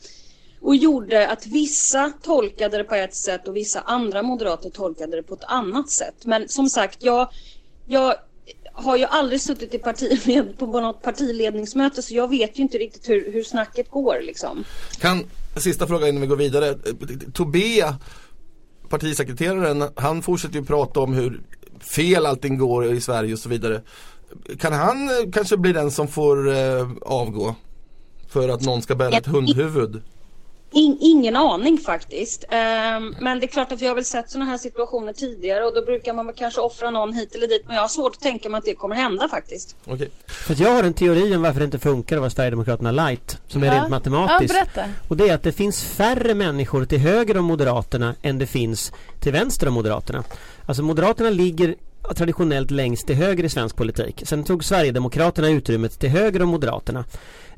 och 0.61 0.75
gjorde 0.75 1.27
att 1.27 1.47
vissa 1.47 2.11
tolkade 2.21 2.77
det 2.77 2.83
på 2.83 2.95
ett 2.95 3.15
sätt 3.15 3.47
och 3.47 3.55
vissa 3.55 3.81
andra 3.81 4.21
moderater 4.21 4.69
tolkade 4.69 5.15
det 5.15 5.23
på 5.23 5.33
ett 5.33 5.43
annat 5.43 5.89
sätt. 5.89 6.15
Men 6.25 6.49
som 6.49 6.69
sagt, 6.69 7.03
jag, 7.03 7.29
jag 7.87 8.15
har 8.73 8.97
ju 8.97 9.05
aldrig 9.05 9.41
suttit 9.41 9.73
i 9.73 9.77
partiled, 9.77 10.57
på 10.57 10.65
något 10.65 11.01
partiledningsmöte 11.01 12.01
så 12.01 12.13
jag 12.13 12.29
vet 12.29 12.59
ju 12.59 12.63
inte 12.63 12.77
riktigt 12.77 13.09
hur, 13.09 13.31
hur 13.31 13.43
snacket 13.43 13.89
går 13.89 14.21
liksom. 14.21 14.63
Kan, 14.99 15.23
sista 15.57 15.87
fråga 15.87 16.07
innan 16.07 16.21
vi 16.21 16.27
går 16.27 16.35
vidare. 16.35 16.77
Tobé, 17.33 17.83
partisekreteraren, 18.89 19.83
han 19.95 20.21
fortsätter 20.21 20.55
ju 20.55 20.65
prata 20.65 20.99
om 20.99 21.13
hur 21.13 21.41
fel 21.79 22.25
allting 22.25 22.57
går 22.57 22.93
i 22.93 23.01
Sverige 23.01 23.33
och 23.33 23.39
så 23.39 23.49
vidare. 23.49 23.81
Kan 24.59 24.73
han 24.73 25.09
eh, 25.09 25.31
kanske 25.33 25.57
bli 25.57 25.73
den 25.73 25.91
som 25.91 26.07
får 26.07 26.49
eh, 26.49 26.87
avgå? 27.01 27.55
För 28.29 28.49
att 28.49 28.61
någon 28.61 28.81
ska 28.81 28.95
bära 28.95 29.17
ett 29.17 29.27
hundhuvud? 29.27 30.01
In, 30.73 30.97
ingen 31.01 31.35
aning 31.35 31.77
faktiskt. 31.77 32.45
Ehm, 32.49 33.15
men 33.19 33.39
det 33.39 33.45
är 33.45 33.47
klart 33.47 33.71
att 33.71 33.81
vi 33.81 33.87
har 33.87 33.95
väl 33.95 34.05
sett 34.05 34.29
sådana 34.31 34.51
här 34.51 34.57
situationer 34.57 35.13
tidigare 35.13 35.65
och 35.65 35.75
då 35.75 35.81
brukar 35.85 36.13
man 36.13 36.25
väl 36.25 36.35
kanske 36.35 36.61
offra 36.61 36.89
någon 36.89 37.13
hit 37.13 37.35
eller 37.35 37.47
dit. 37.47 37.63
Men 37.65 37.75
jag 37.75 37.83
har 37.83 37.87
svårt 37.87 38.15
att 38.15 38.21
tänka 38.21 38.49
mig 38.49 38.57
att 38.57 38.65
det 38.65 38.75
kommer 38.75 38.95
hända 38.95 39.27
faktiskt. 39.29 39.75
Okej. 39.85 40.09
För 40.27 40.53
att 40.53 40.59
jag 40.59 40.69
har 40.73 40.83
en 40.83 40.93
teori 40.93 41.35
om 41.35 41.41
varför 41.41 41.59
det 41.59 41.65
inte 41.65 41.79
funkar 41.79 42.15
att 42.15 42.19
vara 42.19 42.29
Sverigedemokraterna 42.29 42.91
light 42.91 43.37
Som 43.47 43.63
är 43.63 43.67
Ja. 43.67 43.73
rent 43.73 43.83
Ja, 43.83 43.89
matematiskt 43.89 44.53
berätta. 44.53 44.83
Och 45.07 45.17
det 45.17 45.29
är 45.29 45.35
att 45.35 45.43
det 45.43 45.51
finns 45.51 45.83
färre 45.83 46.33
människor 46.33 46.85
till 46.85 46.99
höger 46.99 47.37
om 47.37 47.45
Moderaterna 47.45 48.15
än 48.21 48.37
det 48.39 48.47
finns 48.47 48.93
till 49.19 49.31
vänster 49.31 49.67
om 49.67 49.73
Moderaterna. 49.73 50.23
Alltså 50.65 50.83
Moderaterna 50.83 51.29
ligger 51.29 51.75
traditionellt 52.15 52.71
längst 52.71 53.07
till 53.07 53.15
höger 53.15 53.43
i 53.43 53.49
svensk 53.49 53.75
politik. 53.75 54.21
Sen 54.25 54.43
tog 54.43 54.63
Sverigedemokraterna 54.63 55.49
utrymmet 55.49 55.99
till 55.99 56.09
höger 56.09 56.41
om 56.41 56.49
Moderaterna. 56.49 57.05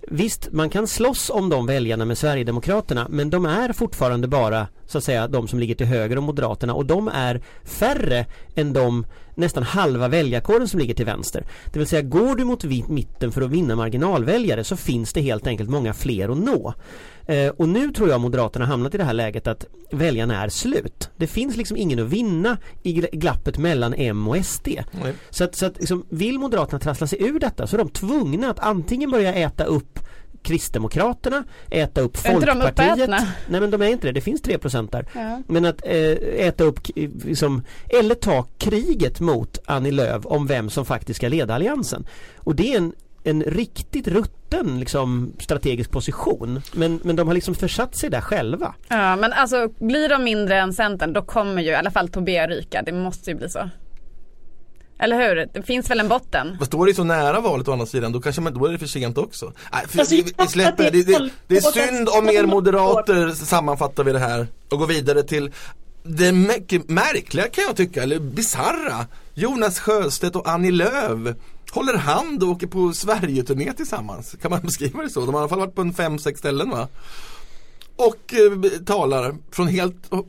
Visst, 0.08 0.52
man 0.52 0.70
kan 0.70 0.88
slåss 0.88 1.30
om 1.30 1.50
de 1.50 1.66
väljarna 1.66 2.06
med 2.06 2.18
Sverigedemokraterna 2.18 3.08
men 3.10 3.30
de 3.30 3.46
är 3.46 3.74
fortfarande 3.74 4.28
bara 4.28 4.68
så 4.86 4.98
att 4.98 5.04
säga 5.04 5.28
de 5.28 5.48
som 5.48 5.60
ligger 5.60 5.76
till 5.76 5.86
höger 5.86 6.18
om 6.18 6.24
Moderaterna 6.24 6.74
och 6.74 6.86
de 6.86 7.08
är 7.08 7.42
färre 7.64 8.26
än 8.56 8.74
de 8.74 9.06
nästan 9.36 9.64
halva 9.64 10.08
väljarkåren 10.08 10.68
som 10.68 10.80
ligger 10.80 10.94
till 10.94 11.06
vänster. 11.06 11.46
Det 11.74 11.80
vill 11.80 11.88
säga 11.88 12.02
går 12.02 12.36
du 12.36 12.44
mot 12.44 12.64
mitten 12.90 13.32
för 13.32 13.42
att 13.42 13.50
vinna 13.50 13.76
marginalväljare 13.76 14.64
så 14.64 14.76
finns 14.78 15.14
det 15.14 15.22
helt 15.22 15.48
enkelt 15.48 15.70
många 15.70 15.94
fler 15.94 16.30
att 16.30 16.38
nå. 16.38 16.74
Eh, 17.26 17.48
och 17.48 17.70
nu 17.70 17.92
tror 17.92 18.10
jag 18.10 18.22
Moderaterna 18.22 18.66
hamnat 18.66 18.96
i 18.96 18.98
det 18.98 19.04
här 19.04 19.14
läget 19.14 19.48
att 19.48 19.66
väljarna 19.92 20.44
är 20.44 20.50
slut. 20.50 21.10
Det 21.18 21.28
finns 21.28 21.56
liksom 21.56 21.78
ingen 21.78 22.00
att 22.00 22.10
vinna 22.10 22.58
i 22.84 22.94
gl- 23.02 23.10
glappet 23.18 23.58
mellan 23.58 23.94
M 23.98 24.28
och 24.28 24.46
SD. 24.46 24.68
Nej. 24.92 25.14
Så 25.30 25.44
att, 25.44 25.56
så 25.56 25.66
att 25.66 25.80
liksom, 25.80 26.06
vill 26.10 26.40
Moderaterna 26.40 26.80
trassla 26.80 27.08
sig 27.08 27.24
ur 27.24 27.40
detta 27.40 27.68
så 27.68 27.76
är 27.76 27.78
de 27.78 27.90
tvungna 27.90 28.50
att 28.50 28.60
antingen 28.60 29.12
börja 29.12 29.34
äta 29.34 29.64
upp 29.64 30.00
Kristdemokraterna, 30.44 31.44
äta 31.70 32.02
upp 32.02 32.18
Är 32.26 32.32
inte 32.34 32.46
de 32.46 32.62
Folkpartiet. 32.62 33.10
Nej 33.10 33.62
men 33.62 33.72
de 33.72 33.82
är 33.82 33.88
inte 33.88 34.08
det, 34.08 34.12
det 34.14 34.22
finns 34.22 34.42
3% 34.42 34.92
där. 34.92 35.06
Ja. 35.16 35.42
Men 35.48 35.66
att 35.66 35.82
eh, 35.86 36.12
äta 36.48 36.64
upp, 36.64 36.88
k- 36.88 36.94
liksom, 37.26 37.64
eller 37.90 38.16
ta 38.16 38.46
kriget 38.58 39.20
mot 39.20 39.60
Annie 39.66 39.92
Lööf 39.92 40.26
om 40.26 40.48
vem 40.48 40.70
som 40.70 40.86
faktiskt 40.86 41.18
ska 41.18 41.28
leda 41.28 41.56
alliansen. 41.56 42.08
Och 42.38 42.56
det 42.56 42.74
är 42.74 42.78
en, 42.78 42.94
en 43.24 43.44
riktigt 43.44 44.08
rutten 44.08 44.80
liksom, 44.80 45.34
strategisk 45.40 45.92
position. 45.92 46.62
Men, 46.74 47.00
men 47.04 47.16
de 47.16 47.28
har 47.28 47.34
liksom 47.36 47.56
försatt 47.56 47.96
sig 47.96 48.10
där 48.10 48.22
själva. 48.22 48.74
Ja 48.88 49.16
men 49.16 49.34
alltså 49.34 49.68
blir 49.80 50.10
de 50.10 50.24
mindre 50.24 50.58
än 50.60 50.74
Centern 50.74 51.14
då 51.14 51.22
kommer 51.22 51.62
ju 51.62 51.70
i 51.70 51.76
alla 51.76 51.92
fall 51.92 52.10
Tobé 52.10 52.48
ryka. 52.48 52.82
Det 52.82 52.92
måste 52.92 53.30
ju 53.32 53.36
bli 53.38 53.50
så. 53.50 53.70
Eller 55.00 55.30
hur? 55.30 55.50
Det 55.54 55.64
finns 55.64 55.90
väl 55.90 56.00
en 56.00 56.08
botten? 56.08 56.56
Fast 56.60 56.72
då 56.72 56.84
är 56.84 56.88
det 56.88 56.94
så 56.94 57.04
nära 57.04 57.40
valet 57.40 57.68
å 57.68 57.72
andra 57.72 57.86
sidan, 57.86 58.12
då, 58.12 58.22
kanske 58.22 58.42
man, 58.42 58.54
då 58.54 58.66
är 58.66 58.72
det 58.72 58.78
för 58.80 58.86
sent 58.88 59.18
också. 59.18 59.52
Nej, 59.74 59.82
för, 59.88 59.98
Fast 59.98 60.12
vi, 60.12 60.34
vi 60.38 60.48
släpper 60.48 60.84
det. 60.84 61.04
det 61.04 61.14
är 61.14 61.20
Det, 61.20 61.30
det 61.48 61.58
är 61.58 61.62
synd 61.88 62.10
om 62.10 62.30
er 62.30 62.46
moderater 62.46 63.30
sammanfattar 63.30 64.04
vi 64.04 64.12
det 64.12 64.20
här 64.20 64.48
och 64.70 64.80
går 64.80 64.88
vidare 64.88 65.24
till 65.24 65.52
det 66.04 66.32
mycket 66.32 66.90
märkliga 66.90 67.48
kan 67.48 67.64
jag 67.64 67.76
tycka, 67.76 68.04
eller 68.04 68.20
bisarra. 68.20 69.06
Jonas 69.34 69.80
Sjöstedt 69.80 70.36
och 70.36 70.50
Annie 70.50 70.72
Lööf 70.72 71.36
håller 71.72 71.98
hand 71.98 72.44
och 72.44 72.50
åker 72.50 72.68
på 72.68 72.94
Sverigeturné 72.94 73.74
tillsammans. 73.74 74.36
Kan 74.42 74.52
man 74.52 74.62
beskriva 74.64 75.04
det 75.04 75.10
så? 75.10 75.20
De 75.26 75.34
har 75.34 75.42
i 75.42 75.44
alla 75.44 75.50
fall 75.50 75.60
varit 75.60 75.76
på 75.76 75.82
en 75.82 75.94
fem, 75.94 76.20
sex 76.20 76.40
ställen 76.40 76.70
va? 76.70 76.88
Och 77.96 78.34
eh, 78.34 78.70
talar 78.86 79.36
från 79.52 79.68
helt 79.68 80.14
eh, 80.14 80.20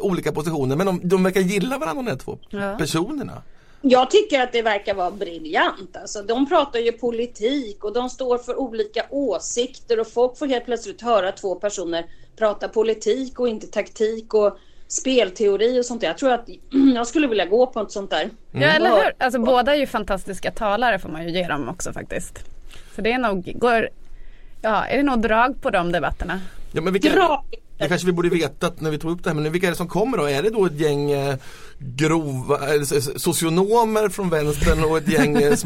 olika 0.00 0.32
positioner 0.32 0.76
men 0.76 0.86
de, 0.86 1.00
de 1.04 1.22
verkar 1.22 1.40
gilla 1.40 1.78
varandra 1.78 2.02
de 2.02 2.10
här 2.10 2.16
två 2.18 2.38
Ja. 2.50 2.76
personerna. 2.78 3.42
Jag 3.80 4.10
tycker 4.10 4.40
att 4.40 4.52
det 4.52 4.62
verkar 4.62 4.94
vara 4.94 5.10
briljant. 5.10 5.96
Alltså, 5.96 6.22
de 6.22 6.48
pratar 6.48 6.78
ju 6.78 6.92
politik 6.92 7.84
och 7.84 7.92
de 7.92 8.10
står 8.10 8.38
för 8.38 8.58
olika 8.58 9.06
åsikter 9.10 10.00
och 10.00 10.06
folk 10.06 10.38
får 10.38 10.46
helt 10.46 10.64
plötsligt 10.64 11.02
höra 11.02 11.32
två 11.32 11.54
personer 11.54 12.04
prata 12.36 12.68
politik 12.68 13.40
och 13.40 13.48
inte 13.48 13.66
taktik 13.66 14.34
och 14.34 14.58
spelteori 14.88 15.80
och 15.80 15.86
sånt 15.86 16.00
där. 16.00 16.08
Jag 16.08 16.18
tror 16.18 16.32
att 16.32 16.48
jag 16.94 17.06
skulle 17.06 17.26
vilja 17.26 17.46
gå 17.46 17.66
på 17.66 17.80
ett 17.80 17.92
sånt 17.92 18.10
där. 18.10 18.30
Ja 18.50 18.66
eller 18.66 18.90
hur? 18.90 19.12
Alltså 19.18 19.40
båda 19.40 19.74
är 19.74 19.78
ju 19.78 19.86
fantastiska 19.86 20.50
talare 20.50 20.98
får 20.98 21.08
man 21.08 21.24
ju 21.24 21.30
ge 21.30 21.48
dem 21.48 21.68
också 21.68 21.92
faktiskt. 21.92 22.44
Så 22.94 23.00
det 23.00 23.12
är 23.12 23.18
nog, 23.18 23.52
går, 23.54 23.88
ja 24.62 24.86
är 24.86 24.96
det 24.96 25.02
nog 25.02 25.22
drag 25.22 25.62
på 25.62 25.70
de 25.70 25.92
debatterna? 25.92 26.40
Ja, 26.72 26.80
men 26.80 26.92
vilka, 26.92 27.08
Dra! 27.08 27.44
Det 27.78 27.88
kanske 27.88 28.06
vi 28.06 28.12
borde 28.12 28.28
vetat 28.28 28.80
när 28.80 28.90
vi 28.90 28.98
tog 28.98 29.10
upp 29.10 29.24
det 29.24 29.30
här, 29.30 29.34
men 29.34 29.52
vilka 29.52 29.66
är 29.66 29.70
det 29.70 29.76
som 29.76 29.88
kommer 29.88 30.18
då? 30.18 30.24
Är 30.24 30.42
det 30.42 30.50
då 30.50 30.66
ett 30.66 30.80
gäng 30.80 31.10
eh, 31.10 31.36
grova 31.78 32.74
eh, 32.74 32.82
socionomer 33.16 34.08
från 34.08 34.30
vänstern 34.30 34.84
och 34.84 34.98
ett 34.98 35.08
gäng 35.08 35.36
eh, 35.36 35.56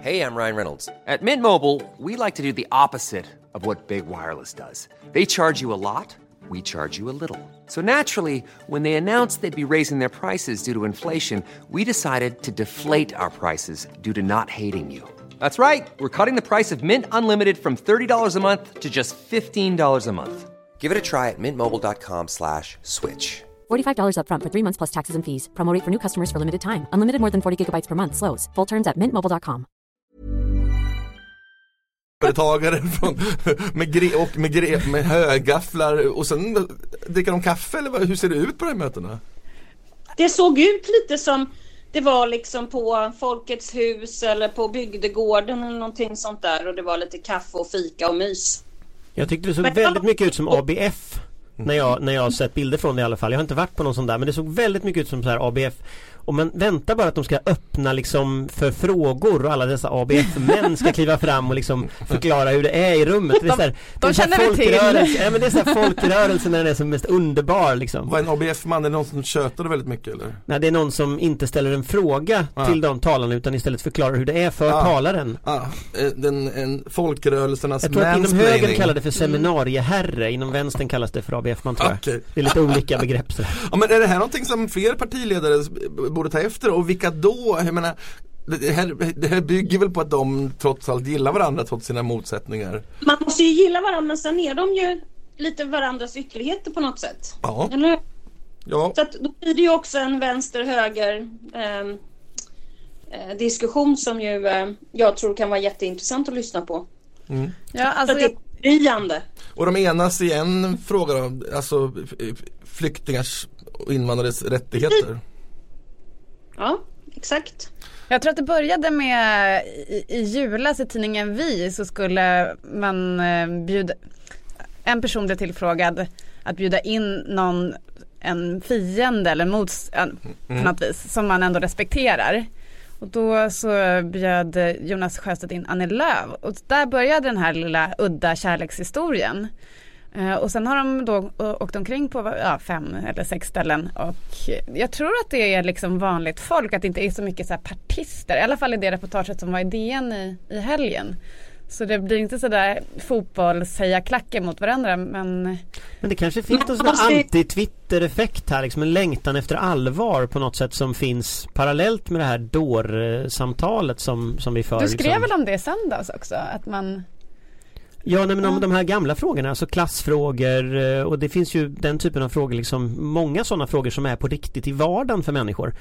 Hej, 0.00 0.16
jag 0.16 0.38
Ryan 0.38 0.56
Reynolds. 0.56 0.86
På 0.86 1.24
Mint 1.24 1.42
Mobile, 1.42 1.80
we 1.98 2.24
like 2.24 2.36
to 2.36 2.42
do 2.42 2.52
the 2.52 2.66
opposite 2.70 3.24
of 3.54 3.66
what 3.66 3.88
Big 3.88 4.04
Wireless 4.06 4.54
does. 4.54 4.88
They 5.12 5.26
charge 5.26 5.62
you 5.62 5.72
a 5.72 5.80
lot, 5.94 6.16
we 6.50 6.62
charge 6.62 6.98
you 6.98 7.10
a 7.10 7.16
little. 7.20 7.38
So 7.66 7.80
naturally, 7.80 8.44
when 8.66 8.82
they 8.82 8.94
announced 8.94 9.40
they'd 9.40 9.68
be 9.68 9.74
raising 9.74 10.00
their 10.00 10.10
prices 10.10 10.62
due 10.62 10.74
to 10.74 10.84
inflation, 10.84 11.42
we 11.70 11.84
decided 11.84 12.42
to 12.42 12.52
deflate 12.52 13.14
our 13.14 13.30
prices 13.30 13.88
due 14.02 14.12
to 14.12 14.22
not 14.22 14.50
hating 14.50 14.90
you. 14.90 15.13
That's 15.38 15.58
right. 15.58 15.86
We're 15.98 16.10
cutting 16.10 16.34
the 16.34 16.48
price 16.48 16.70
of 16.70 16.82
Mint 16.82 17.06
Unlimited 17.12 17.56
from 17.56 17.76
$30 17.76 18.36
a 18.36 18.40
month 18.40 18.80
to 18.80 18.90
just 18.90 19.16
$15 19.16 20.06
a 20.06 20.12
month. 20.12 20.50
Give 20.78 20.92
it 20.92 20.98
a 20.98 21.00
try 21.00 21.30
at 21.30 21.38
mintmobile.com 21.38 22.28
slash 22.28 22.76
switch. 22.82 23.42
$45 23.70 24.16
upfront 24.18 24.42
for 24.42 24.50
three 24.50 24.62
months 24.62 24.76
plus 24.76 24.90
taxes 24.90 25.16
and 25.16 25.24
fees. 25.24 25.48
Promo 25.54 25.72
rate 25.72 25.84
for 25.84 25.90
new 25.90 25.98
customers 25.98 26.30
for 26.30 26.38
limited 26.38 26.60
time. 26.60 26.86
Unlimited 26.92 27.20
more 27.20 27.30
than 27.30 27.40
40 27.40 27.56
gigabytes 27.56 27.88
per 27.88 27.94
month. 27.94 28.16
Slows. 28.16 28.50
Full 28.54 28.66
terms 28.66 28.86
at 28.86 28.98
mintmobile.com. 28.98 29.64
från, 33.00 33.18
med, 33.74 33.92
gre, 33.92 34.16
och 34.16 34.38
med, 34.38 34.52
gre, 34.52 34.80
med 34.86 35.04
högafflar 35.04 36.18
och 36.18 36.26
sen 36.26 36.68
dricker 37.06 37.30
de 37.32 37.42
kaffe 37.42 37.78
eller 37.78 38.06
hur 38.06 38.16
ser 38.16 38.28
det 38.28 38.34
ut 38.34 38.58
på 38.58 38.64
de 38.64 38.70
här 38.70 38.78
mötena? 38.78 39.20
Det 40.16 40.28
såg 40.28 40.58
ut 40.58 40.88
lite 40.88 41.18
som 41.18 41.46
det 41.94 42.00
var 42.00 42.26
liksom 42.26 42.66
på 42.66 43.12
Folkets 43.20 43.74
hus 43.74 44.22
eller 44.22 44.48
på 44.48 44.68
bygdegården 44.68 45.62
eller 45.64 45.78
någonting 45.78 46.16
sånt 46.16 46.42
där 46.42 46.68
och 46.68 46.74
det 46.74 46.82
var 46.82 46.98
lite 46.98 47.18
kaffe 47.18 47.58
och 47.58 47.66
fika 47.70 48.08
och 48.08 48.14
mys. 48.14 48.64
Jag 49.14 49.28
tyckte 49.28 49.48
det 49.48 49.54
såg 49.54 49.62
Men- 49.62 49.74
väldigt 49.74 50.02
mycket 50.02 50.26
ut 50.26 50.34
som 50.34 50.48
ABF 50.48 51.20
när 51.56 51.74
jag, 51.74 52.02
när 52.02 52.12
jag 52.12 52.22
har 52.22 52.30
sett 52.30 52.54
bilder 52.54 52.78
från 52.78 52.96
det 52.96 53.02
i 53.02 53.04
alla 53.04 53.16
fall. 53.16 53.32
Jag 53.32 53.38
har 53.38 53.42
inte 53.42 53.54
varit 53.54 53.76
på 53.76 53.82
någon 53.82 53.94
sån 53.94 54.06
där 54.06 54.18
men 54.18 54.26
det 54.26 54.32
såg 54.32 54.48
väldigt 54.54 54.84
mycket 54.84 55.00
ut 55.00 55.08
som 55.08 55.22
så 55.22 55.28
här 55.28 55.48
ABF. 55.48 55.74
Och 56.24 56.34
man 56.34 56.50
väntar 56.54 56.94
bara 56.94 57.08
att 57.08 57.14
de 57.14 57.24
ska 57.24 57.38
öppna 57.46 57.92
liksom 57.92 58.48
för 58.52 58.70
frågor 58.70 59.44
och 59.46 59.52
alla 59.52 59.66
dessa 59.66 59.88
ABF-män 59.90 60.76
ska 60.76 60.92
kliva 60.92 61.18
fram 61.18 61.48
och 61.48 61.54
liksom 61.54 61.88
förklara 62.08 62.50
hur 62.50 62.62
det 62.62 62.70
är 62.70 62.94
i 62.94 63.04
rummet. 63.06 63.36
Det 63.42 63.48
är 63.48 63.56
så 63.56 63.62
här, 63.62 63.74
det 64.00 64.06
är 64.06 64.12
så 64.12 64.22
här 64.22 64.28
känner 64.30 64.50
vi 64.50 64.56
till. 64.56 65.14
ja, 65.20 65.30
men 65.30 65.40
det 65.40 65.46
är 65.46 65.50
så 65.50 65.58
här 65.58 65.74
folkrörelse 65.74 66.48
när 66.48 66.58
den 66.58 66.66
är 66.66 66.74
som 66.74 66.88
mest 66.90 67.04
underbar 67.04 67.76
liksom. 67.76 68.08
Var 68.08 68.18
en 68.18 68.28
ABF-man, 68.28 68.84
är 68.84 68.90
det 68.90 68.92
någon 68.96 69.04
som 69.04 69.22
tjötade 69.22 69.68
väldigt 69.68 69.88
mycket 69.88 70.14
eller? 70.14 70.26
När 70.46 70.58
det 70.58 70.66
är 70.66 70.70
någon 70.72 70.92
som 70.92 71.20
inte 71.20 71.46
ställer 71.46 71.72
en 71.72 71.84
fråga 71.84 72.46
Ja. 72.54 72.66
till 72.66 72.80
de 72.80 73.00
talarna 73.00 73.34
utan 73.34 73.54
istället 73.54 73.82
förklarar 73.82 74.16
hur 74.16 74.24
det 74.24 74.42
är 74.42 74.50
för 74.50 74.66
Ja. 74.68 74.82
talaren. 74.84 75.38
Ah, 75.44 75.56
eh, 75.56 76.06
den, 76.16 76.48
en 76.48 76.84
folkrörelsernas 76.90 77.82
Jag 77.82 77.92
tror 77.92 78.04
att 78.04 78.18
inom 78.18 78.32
högern 78.38 78.74
kallar 78.74 78.94
det 78.94 79.00
för 79.00 79.10
seminarieherre, 79.10 80.32
inom 80.32 80.52
vänstern 80.52 80.88
kallas 80.88 81.10
det 81.10 81.22
för 81.22 81.32
ABF-man 81.38 81.74
tror 81.74 81.88
jag. 81.88 81.98
Okej. 81.98 82.20
Det 82.34 82.40
är 82.40 82.44
lite 82.44 82.60
olika 82.60 82.98
begrepp 82.98 83.32
sådär. 83.32 83.50
Ja 83.70 83.76
men 83.76 83.90
är 83.90 84.00
det 84.00 84.06
här 84.06 84.14
någonting 84.14 84.44
som 84.44 84.68
fler 84.68 84.92
partiledare 84.94 85.64
borde 86.14 86.30
ta 86.30 86.40
efter 86.40 86.70
och 86.70 86.90
vilka 86.90 87.10
då? 87.10 87.60
Jag 87.64 87.74
menar, 87.74 87.96
det 88.46 88.70
här, 88.70 89.14
det 89.16 89.28
här 89.28 89.40
bygger 89.40 89.78
väl 89.78 89.90
på 89.90 90.00
att 90.00 90.10
de 90.10 90.52
trots 90.58 90.88
allt 90.88 91.06
gillar 91.06 91.32
varandra 91.32 91.64
trots 91.64 91.86
sina 91.86 92.02
motsättningar. 92.02 92.82
Man 93.00 93.16
måste 93.20 93.42
ju 93.42 93.50
gilla 93.64 93.80
varandra 93.80 94.00
men 94.00 94.18
sen 94.18 94.40
är 94.40 94.54
de 94.54 94.74
ju 94.74 95.00
lite 95.36 95.64
varandras 95.64 96.16
ytterligheter 96.16 96.70
på 96.70 96.80
något 96.80 96.98
sätt. 96.98 97.34
Ja, 97.42 97.68
Eller 97.72 97.98
ja. 98.64 98.92
Så 98.94 99.02
att 99.02 99.12
då 99.12 99.34
blir 99.40 99.54
det 99.54 99.62
ju 99.62 99.70
också 99.70 99.98
en 99.98 100.20
vänster-höger 100.20 101.28
ehm, 101.54 101.98
eh, 103.10 103.36
diskussion 103.38 103.96
som 103.96 104.20
ju 104.20 104.46
eh, 104.46 104.70
jag 104.92 105.16
tror 105.16 105.36
kan 105.36 105.48
vara 105.50 105.60
jätteintressant 105.60 106.28
att 106.28 106.34
lyssna 106.34 106.60
på. 106.60 106.86
Ja, 107.26 107.92
Så 107.92 107.98
alltså 107.98 108.16
det 108.16 108.24
är 108.24 108.36
befriande. 108.52 109.22
Och 109.54 109.66
de 109.66 109.76
enas 109.76 110.20
i 110.20 110.32
en 110.32 110.78
fråga 110.78 111.14
då, 111.14 111.56
alltså 111.56 111.92
flyktingars 112.64 113.48
och 113.72 113.92
invandrares 113.92 114.42
rättigheter. 114.42 115.18
Ja, 116.56 116.80
exakt. 117.16 117.70
jag 118.08 118.22
tror 118.22 118.30
att 118.30 118.36
det 118.36 118.42
började 118.42 118.90
med 118.90 119.62
i, 119.66 120.04
i 120.08 120.22
julas 120.22 120.80
i 120.80 120.86
tidningen 120.86 121.34
Vi 121.34 121.72
så 121.72 121.84
skulle 121.84 122.56
man 122.62 123.20
eh, 123.20 123.46
bjuda, 123.46 123.94
en 124.84 125.00
person 125.00 125.26
blev 125.26 125.36
tillfrågad 125.36 126.06
att 126.42 126.56
bjuda 126.56 126.80
in 126.80 127.24
någon, 127.28 127.74
en 128.20 128.60
fiende 128.60 129.30
eller 129.30 129.46
mots, 129.46 129.90
en, 129.92 130.18
på 130.46 130.54
något 130.54 130.82
vis 130.82 131.12
som 131.12 131.26
man 131.26 131.42
ändå 131.42 131.60
respekterar. 131.60 132.46
Och 132.98 133.08
då 133.08 133.50
så 133.50 133.68
bjöd 134.04 134.76
Jonas 134.80 135.18
Sjöstedt 135.18 135.52
in 135.52 135.66
Annie 135.66 135.86
Lööf 135.86 136.30
och 136.40 136.54
där 136.66 136.86
började 136.86 137.28
den 137.28 137.36
här 137.36 137.54
lilla 137.54 137.94
udda 137.98 138.36
kärlekshistorien. 138.36 139.48
Eh, 140.14 140.34
Och 140.34 140.50
sen 140.50 140.66
har 140.66 140.76
de 140.76 141.04
då 141.04 141.30
å- 141.36 141.56
åkt 141.60 141.76
omkring 141.76 142.08
på 142.08 142.34
ja, 142.42 142.58
fem 142.58 142.96
eller 143.08 143.24
sex 143.24 143.48
ställen 143.48 143.90
och 143.94 144.16
jag 144.74 144.90
tror 144.90 145.08
att 145.08 145.30
det 145.30 145.54
är 145.54 145.62
liksom 145.62 145.98
vanligt 145.98 146.40
folk, 146.40 146.74
att 146.74 146.82
det 146.82 146.88
inte 146.88 147.04
är 147.04 147.10
så 147.10 147.22
mycket 147.22 147.46
så 147.46 147.52
här 147.54 147.60
partister. 147.60 148.36
I 148.36 148.40
alla 148.40 148.56
fall 148.56 148.74
i 148.74 148.76
det 148.76 148.90
reportaget 148.90 149.40
som 149.40 149.52
var 149.52 149.60
i 149.60 149.64
DN 149.64 150.12
i, 150.12 150.36
i 150.48 150.58
helgen. 150.60 151.16
Så 151.68 151.84
det 151.84 151.98
blir 151.98 152.16
inte 152.18 152.38
sådär 152.38 152.80
fotbollshejarklackar 152.98 154.40
mot 154.40 154.60
varandra 154.60 154.96
men 154.96 155.42
Men 156.00 156.10
det 156.10 156.14
kanske 156.14 156.42
finns 156.42 156.68
någon 156.68 156.76
sån 156.76 156.86
anti-Twitter-effekt 156.86 158.50
här, 158.50 158.62
liksom 158.62 158.82
en 158.82 158.92
längtan 158.92 159.36
efter 159.36 159.54
allvar 159.54 160.26
på 160.26 160.38
något 160.38 160.56
sätt 160.56 160.74
som 160.74 160.94
finns 160.94 161.46
parallellt 161.54 162.10
med 162.10 162.20
det 162.20 162.24
här 162.24 162.38
dår-samtalet 162.38 164.00
som, 164.00 164.38
som 164.38 164.54
vi 164.54 164.62
för. 164.62 164.80
du 164.80 164.88
skrev 164.88 165.04
liksom. 165.06 165.22
väl 165.22 165.32
om 165.32 165.44
det 165.44 165.54
i 165.54 165.58
söndags 165.58 166.08
också? 166.08 166.34
Att 166.34 166.66
man 166.66 167.02
Ja, 168.06 168.26
nej, 168.26 168.36
men 168.36 168.44
om 168.44 168.60
de 168.60 168.70
här 168.72 168.82
gamla 168.82 169.14
frågorna, 169.14 169.48
alltså 169.48 169.66
klassfrågor 169.66 170.76
eh, 170.76 171.02
och 171.02 171.18
det 171.18 171.28
finns 171.28 171.54
ju 171.54 171.68
den 171.68 171.98
typen 171.98 172.22
av 172.22 172.28
frågor, 172.28 172.54
liksom 172.54 172.94
många 172.98 173.44
sådana 173.44 173.66
frågor 173.66 173.90
som 173.90 174.06
är 174.06 174.16
på 174.16 174.26
riktigt 174.26 174.66
i 174.66 174.72
vardagen 174.72 175.22
för 175.22 175.32
människor. 175.32 175.74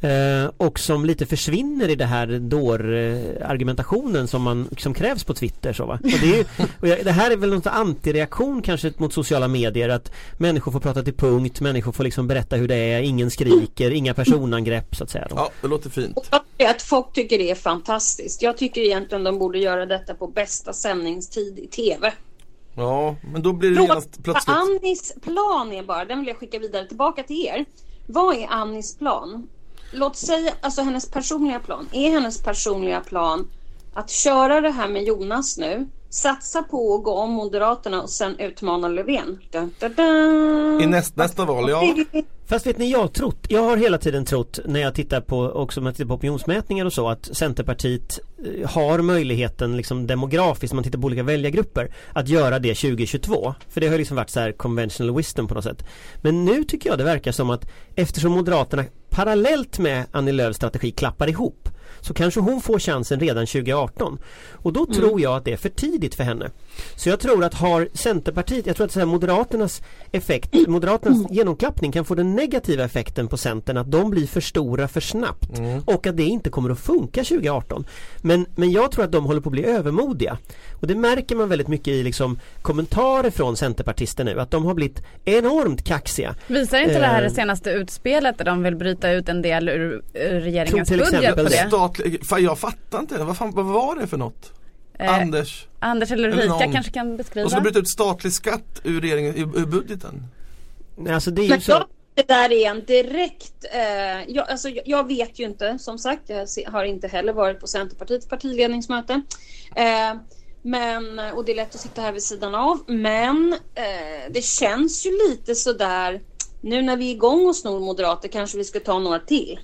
Eh, 0.00 0.50
och 0.56 0.78
som 0.78 1.04
lite 1.04 1.26
försvinner 1.26 1.88
i 1.88 1.94
det 1.94 2.04
här 2.04 2.26
dår-argumentationen 2.26 4.28
som, 4.28 4.42
man, 4.42 4.68
som 4.78 4.94
krävs 4.94 5.24
på 5.24 5.34
Twitter. 5.34 5.72
Så, 5.72 5.86
va? 5.86 5.98
Och 6.02 6.18
det, 6.20 6.32
är 6.32 6.36
ju, 6.36 6.44
och 6.80 6.88
jag, 6.88 7.04
det 7.04 7.12
här 7.12 7.30
är 7.30 7.36
väl 7.36 7.50
någon 7.50 7.62
antireaktion 7.64 8.62
kanske 8.62 8.92
mot 8.96 9.12
sociala 9.12 9.48
medier 9.48 9.88
att 9.88 10.12
människor 10.38 10.72
får 10.72 10.80
prata 10.80 11.02
till 11.02 11.14
punkt, 11.14 11.60
människor 11.60 11.92
får 11.92 12.04
liksom 12.04 12.28
berätta 12.28 12.56
hur 12.56 12.68
det 12.68 12.76
är, 12.76 13.00
ingen 13.00 13.30
skriker, 13.30 13.90
inga 13.90 14.14
personangrepp 14.14 14.96
så 14.96 15.04
att 15.04 15.10
säga. 15.10 15.26
Då. 15.30 15.36
Ja, 15.36 15.50
det 15.60 15.68
låter 15.68 15.90
fint. 15.90 16.18
Att 16.58 16.82
folk 16.82 17.12
tycker 17.12 17.38
det 17.38 17.50
är 17.50 17.54
fantastiskt. 17.54 18.42
Jag 18.42 18.56
tycker 18.56 18.80
egentligen 18.80 19.24
de 19.24 19.38
borde 19.38 19.58
göra 19.58 19.86
detta 19.86 20.14
på 20.14 20.26
bästa 20.26 20.72
sändningstid 20.72 21.58
i 21.58 21.66
TV. 21.66 22.12
Ja, 22.74 23.16
men 23.32 23.42
då 23.42 23.52
blir 23.52 23.70
det 23.70 23.82
genast 23.82 24.24
plötsligt. 24.24 24.56
Annis 24.56 25.14
plan 25.22 25.72
är 25.72 25.82
bara, 25.82 26.04
den 26.04 26.18
vill 26.18 26.28
jag 26.28 26.36
skicka 26.36 26.58
vidare 26.58 26.86
tillbaka 26.86 27.22
till 27.22 27.46
er. 27.46 27.64
Vad 28.06 28.36
är 28.36 28.46
Annis 28.50 28.98
plan? 28.98 29.48
Låt 29.92 30.16
säga, 30.16 30.52
alltså 30.60 30.82
hennes 30.82 31.10
personliga 31.10 31.58
plan. 31.60 31.88
Är 31.92 32.10
hennes 32.10 32.42
personliga 32.42 33.00
plan 33.00 33.48
att 33.94 34.10
köra 34.10 34.60
det 34.60 34.70
här 34.70 34.88
med 34.88 35.02
Jonas 35.02 35.58
nu. 35.58 35.88
Satsa 36.10 36.62
på 36.62 36.94
att 36.94 37.04
gå 37.04 37.12
om 37.12 37.30
Moderaterna 37.30 38.02
och 38.02 38.10
sen 38.10 38.38
utmana 38.38 38.88
Löfven. 38.88 39.38
Dun, 39.50 39.74
dun, 39.80 39.94
dun. 39.96 40.80
I 40.80 40.86
näst, 40.86 41.16
nästa 41.16 41.44
val, 41.44 41.70
ja. 41.70 41.94
Fast 42.46 42.66
vet 42.66 42.78
ni, 42.78 42.90
jag 42.90 42.98
har 42.98 43.08
trott, 43.08 43.46
jag 43.48 43.62
har 43.62 43.76
hela 43.76 43.98
tiden 43.98 44.24
trott 44.24 44.58
när 44.64 44.80
jag 44.80 44.94
tittar 44.94 45.20
på, 45.20 45.40
också 45.40 45.80
när 45.80 45.88
jag 45.88 45.94
tittar 45.96 46.08
på 46.08 46.14
opinionsmätningar 46.14 46.84
och 46.84 46.92
så 46.92 47.08
att 47.08 47.36
Centerpartiet 47.36 48.18
eh, 48.44 48.70
har 48.70 48.98
möjligheten 48.98 49.76
liksom 49.76 50.06
demografiskt, 50.06 50.72
om 50.72 50.76
man 50.76 50.84
tittar 50.84 50.98
på 50.98 51.06
olika 51.06 51.22
väljargrupper, 51.22 51.94
att 52.12 52.28
göra 52.28 52.58
det 52.58 52.74
2022. 52.74 53.54
För 53.68 53.80
det 53.80 53.88
har 53.88 53.98
liksom 53.98 54.16
varit 54.16 54.30
så 54.30 54.40
här 54.40 54.52
conventional 54.52 55.16
wisdom 55.16 55.48
på 55.48 55.54
något 55.54 55.64
sätt. 55.64 55.84
Men 56.22 56.44
nu 56.44 56.64
tycker 56.64 56.90
jag 56.90 56.98
det 56.98 57.04
verkar 57.04 57.32
som 57.32 57.50
att 57.50 57.70
eftersom 57.94 58.32
Moderaterna 58.32 58.84
parallellt 59.10 59.78
med 59.78 60.04
Annie 60.12 60.32
Lööfs 60.32 60.56
strategi 60.56 60.90
klappar 60.90 61.28
ihop 61.28 61.68
så 62.00 62.14
kanske 62.14 62.40
hon 62.40 62.60
får 62.60 62.78
chansen 62.78 63.20
redan 63.20 63.46
2018. 63.46 64.18
Och 64.52 64.72
då 64.72 64.86
tror 64.86 65.20
jag 65.20 65.36
att 65.36 65.44
det 65.44 65.52
är 65.52 65.56
för 65.56 65.68
tidigt 65.68 66.14
för 66.14 66.24
henne. 66.24 66.50
Så 66.96 67.08
jag 67.08 67.20
tror 67.20 67.44
att 67.44 67.54
har 67.54 67.88
Centerpartiet, 67.94 68.66
jag 68.66 68.76
tror 68.76 68.86
att 68.86 68.92
så 68.92 68.98
här 68.98 69.06
Moderaternas 69.06 69.82
effekt, 70.12 70.54
Moderaternas 70.68 71.30
genomklappning 71.30 71.92
kan 71.92 72.04
få 72.04 72.14
den 72.14 72.34
negativa 72.36 72.84
effekten 72.84 73.28
på 73.28 73.36
Centern 73.36 73.76
att 73.76 73.90
de 73.90 74.10
blir 74.10 74.26
för 74.26 74.40
stora 74.40 74.88
för 74.88 75.00
snabbt 75.00 75.50
och 75.84 76.06
att 76.06 76.16
det 76.16 76.24
inte 76.24 76.50
kommer 76.50 76.70
att 76.70 76.80
funka 76.80 77.24
2018. 77.24 77.84
Men, 78.22 78.46
men 78.54 78.70
jag 78.72 78.90
tror 78.90 79.04
att 79.04 79.12
de 79.12 79.24
håller 79.26 79.40
på 79.40 79.48
att 79.48 79.52
bli 79.52 79.64
övermodiga. 79.64 80.38
Och 80.80 80.86
det 80.86 80.94
märker 80.94 81.36
man 81.36 81.48
väldigt 81.48 81.68
mycket 81.68 81.88
i 81.88 82.02
liksom 82.02 82.38
kommentarer 82.62 83.30
från 83.30 83.56
Centerpartister 83.56 84.24
nu 84.24 84.40
att 84.40 84.50
de 84.50 84.64
har 84.64 84.74
blivit 84.74 85.02
enormt 85.24 85.84
kaxiga. 85.84 86.34
Visar 86.46 86.78
inte 86.78 86.98
det 86.98 87.06
här 87.06 87.20
Eh. 87.22 87.28
det 87.28 87.34
senaste 87.34 87.70
utspelet 87.70 88.38
där 88.38 88.44
de 88.44 88.62
vill 88.62 88.76
bryta 88.76 89.10
ut 89.10 89.28
en 89.28 89.42
del 89.42 89.68
ur, 89.68 90.02
ur 90.14 90.40
regeringens 90.40 90.88
Till 90.88 90.98
budget 90.98 91.14
exempel 91.14 91.44
på 91.44 91.50
det? 91.50 91.56
Fan, 92.22 92.42
jag 92.42 92.58
fattar 92.58 93.00
inte, 93.00 93.24
vad, 93.24 93.36
fan, 93.36 93.50
vad 93.50 93.64
var 93.64 93.96
det 93.96 94.06
för 94.06 94.16
något? 94.16 94.52
Eh, 94.98 95.20
Anders? 95.20 95.66
Anders 95.78 96.12
eller 96.12 96.28
Ulrika 96.28 96.72
kanske 96.72 96.92
kan 96.92 97.16
beskriva? 97.16 97.44
Och 97.44 97.52
så 97.52 97.60
bryta 97.60 97.78
ut 97.78 97.88
statlig 97.88 98.32
skatt 98.32 98.80
ur, 98.84 99.00
regeringen, 99.00 99.36
ur, 99.36 99.58
ur 99.58 99.66
budgeten. 99.66 100.22
Alltså 101.08 101.30
det 101.30 101.42
är 101.42 101.44
ju 101.44 101.50
Men 101.50 101.60
så 101.60 101.84
det 102.14 102.28
där 102.28 102.52
är 102.52 102.70
en 102.70 102.84
direkt, 102.84 103.64
eh, 103.72 104.34
jag, 104.34 104.50
alltså, 104.50 104.68
jag, 104.84 105.08
vet 105.08 105.38
ju 105.38 105.44
inte 105.44 105.78
som 105.78 105.98
sagt, 105.98 106.22
jag 106.28 106.70
har 106.70 106.84
inte 106.84 107.08
heller 107.08 107.32
varit 107.32 107.60
på 107.60 107.66
Centerpartiets 107.66 108.28
partiledningsmöte. 108.28 109.22
Eh, 109.76 110.14
men, 110.62 111.18
och 111.18 111.44
det 111.44 111.52
är 111.52 111.56
lätt 111.56 111.74
att 111.74 111.80
sitta 111.80 112.02
här 112.02 112.12
vid 112.12 112.22
sidan 112.22 112.54
av, 112.54 112.78
men 112.86 113.52
eh, 113.74 114.30
det 114.30 114.44
känns 114.44 115.06
ju 115.06 115.10
lite 115.28 115.54
sådär, 115.54 116.20
nu 116.60 116.82
när 116.82 116.96
vi 116.96 117.10
är 117.10 117.14
igång 117.14 117.46
och 117.46 117.56
snor 117.56 117.80
moderater 117.80 118.28
kanske 118.28 118.58
vi 118.58 118.64
ska 118.64 118.80
ta 118.80 118.98
några 118.98 119.18
till. 119.18 119.60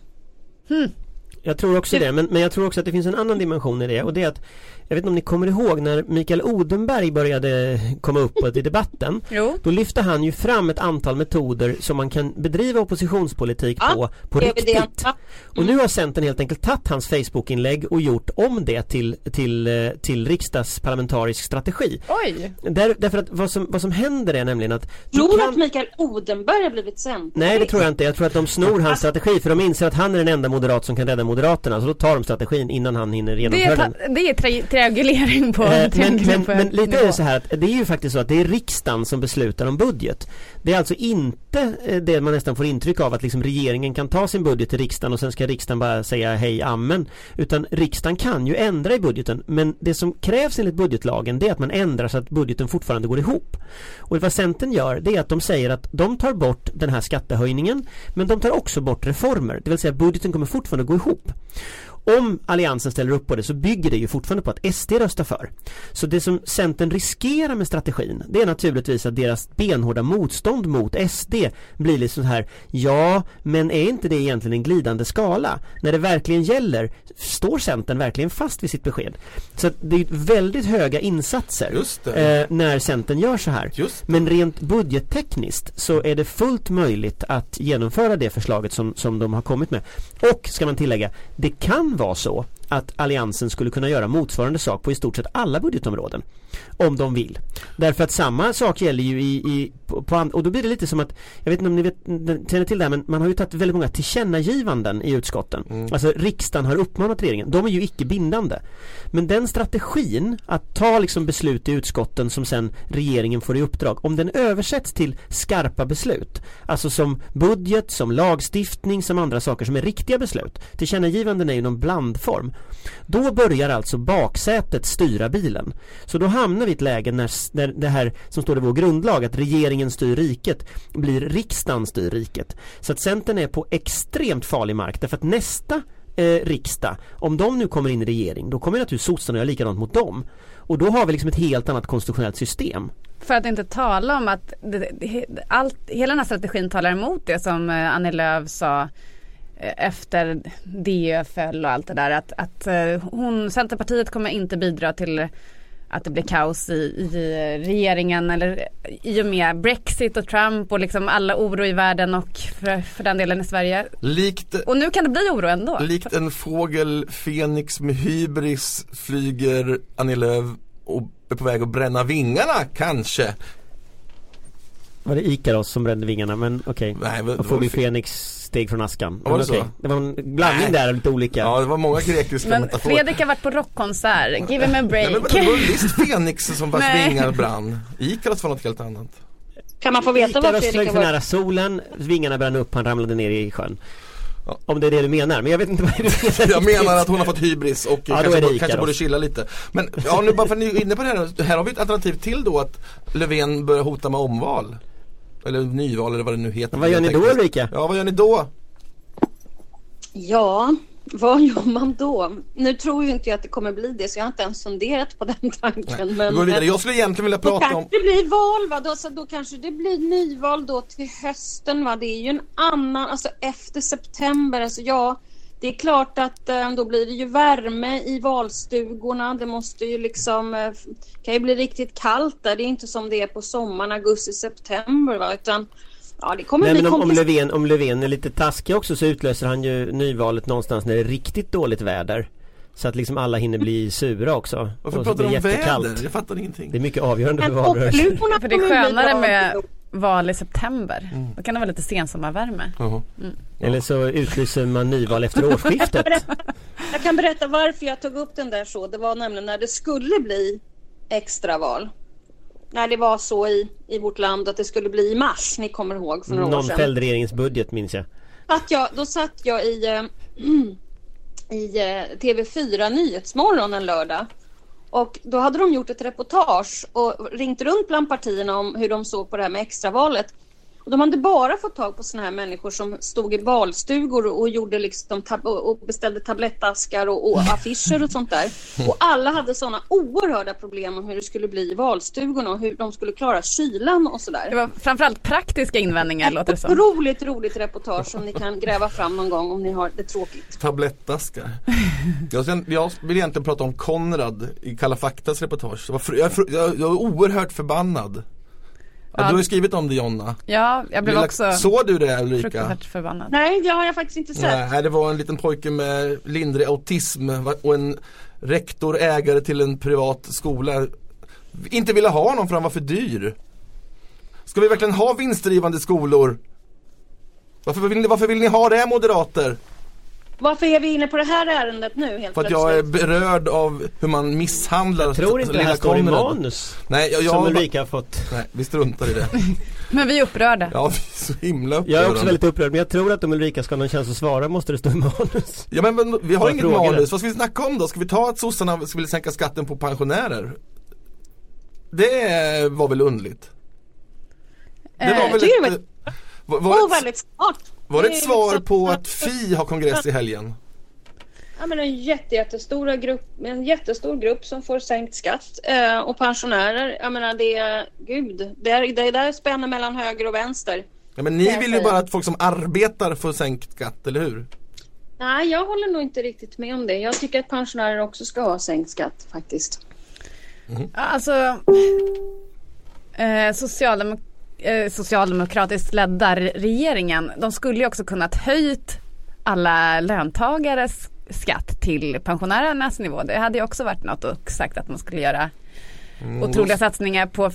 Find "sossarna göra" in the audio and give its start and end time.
139.07-139.47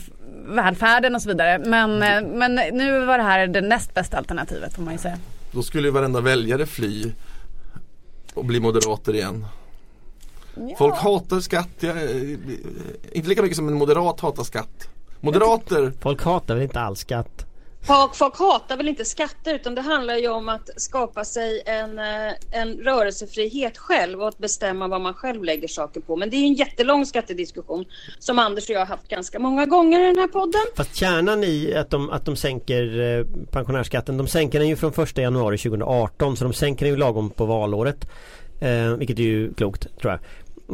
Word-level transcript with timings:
välfärden 0.48 1.16
och 1.16 1.22
så 1.22 1.30
vidare. 1.30 1.60
Men, 1.60 2.04
eh, 2.04 2.22
men 2.38 2.56
nu 2.56 3.06
var 3.06 3.18
det 3.18 3.24
här 3.24 3.48
det 3.48 3.62
näst 3.62 3.94
bästa 3.94 4.18
alternativet 4.18 4.74
får 4.74 4.84
man 4.84 4.94
ju 4.94 5.00
säga. 5.00 5.18
Då 5.52 5.64
skulle 5.64 5.88
ju 5.88 5.92
varenda 5.92 6.22
väljare 6.22 6.66
fly 6.66 7.12
och 8.34 8.46
bli 8.46 8.60
moderater 8.60 9.16
igen. 9.16 9.46
Folk 10.78 10.96
hatar 10.96 11.40
skatt, 11.40 11.70
jag, 11.80 11.96
inte 13.12 13.30
lika 13.30 13.42
mycket 13.42 13.58
som 13.58 13.68
en 13.68 13.74
moderat 13.74 14.20
hatar 14.20 14.44
skatt. 14.44 14.90
Moderater, 15.22 15.94
Folk 16.02 16.24
hatar 16.24 16.56
väl 16.56 16.64
inte 16.64 16.80
all 16.80 16.96
skatt? 16.96 17.46
Folk, 17.84 18.16
folk 18.16 18.40
hatar 18.40 18.78
väl 18.78 18.88
inte 18.88 19.06
skatter 19.06 19.56
utan 19.56 19.76
det 19.76 19.82
handlar 19.82 20.16
ju 20.16 20.28
om 20.28 20.50
att 20.50 20.70
skapa 20.76 21.26
sig 21.26 21.62
en, 21.66 22.00
eh, 22.00 22.34
en 22.52 22.78
rörelsefrihet 22.78 23.78
själv 23.78 24.22
och 24.22 24.28
att 24.28 24.38
bestämma 24.38 24.88
vad 24.88 25.02
man 25.02 25.14
själv 25.14 25.44
lägger 25.44 25.68
saker 25.68 26.02
på. 26.02 26.16
Men 26.16 26.30
det 26.30 26.36
är 26.36 26.40
ju 26.40 26.46
en 26.46 26.54
jättelång 26.54 27.06
skattediskussion 27.06 27.86
som 28.20 28.40
Anders 28.40 28.70
och 28.70 28.76
jag 28.76 28.80
har 28.80 28.86
haft 28.86 29.08
ganska 29.08 29.40
många 29.40 29.66
gånger 29.66 30.00
i 30.00 30.08
den 30.08 30.18
här 30.18 30.28
podden. 30.28 30.62
Fast 30.76 30.96
kärnan 30.96 31.44
i 31.44 31.74
att 31.76 31.90
de, 31.90 32.10
att 32.10 32.26
de 32.26 32.36
sänker 32.36 33.00
eh, 33.00 33.26
pensionärsskatten, 33.52 34.18
de 34.18 34.28
sänker 34.28 34.60
den 34.60 34.68
ju 34.68 34.76
från 34.76 34.94
1 35.04 35.18
januari 35.18 35.58
2018 35.58 36.38
så 36.38 36.44
de 36.44 36.54
sänker 36.54 36.86
den 36.86 36.94
ju 36.94 37.00
lagom 37.00 37.30
på 37.30 37.46
valåret. 37.46 38.08
Eh, 38.60 38.96
vilket 38.98 39.20
är 39.20 39.24
ju 39.24 39.54
klokt 39.54 39.98
tror 40.02 40.12
jag. 40.12 40.20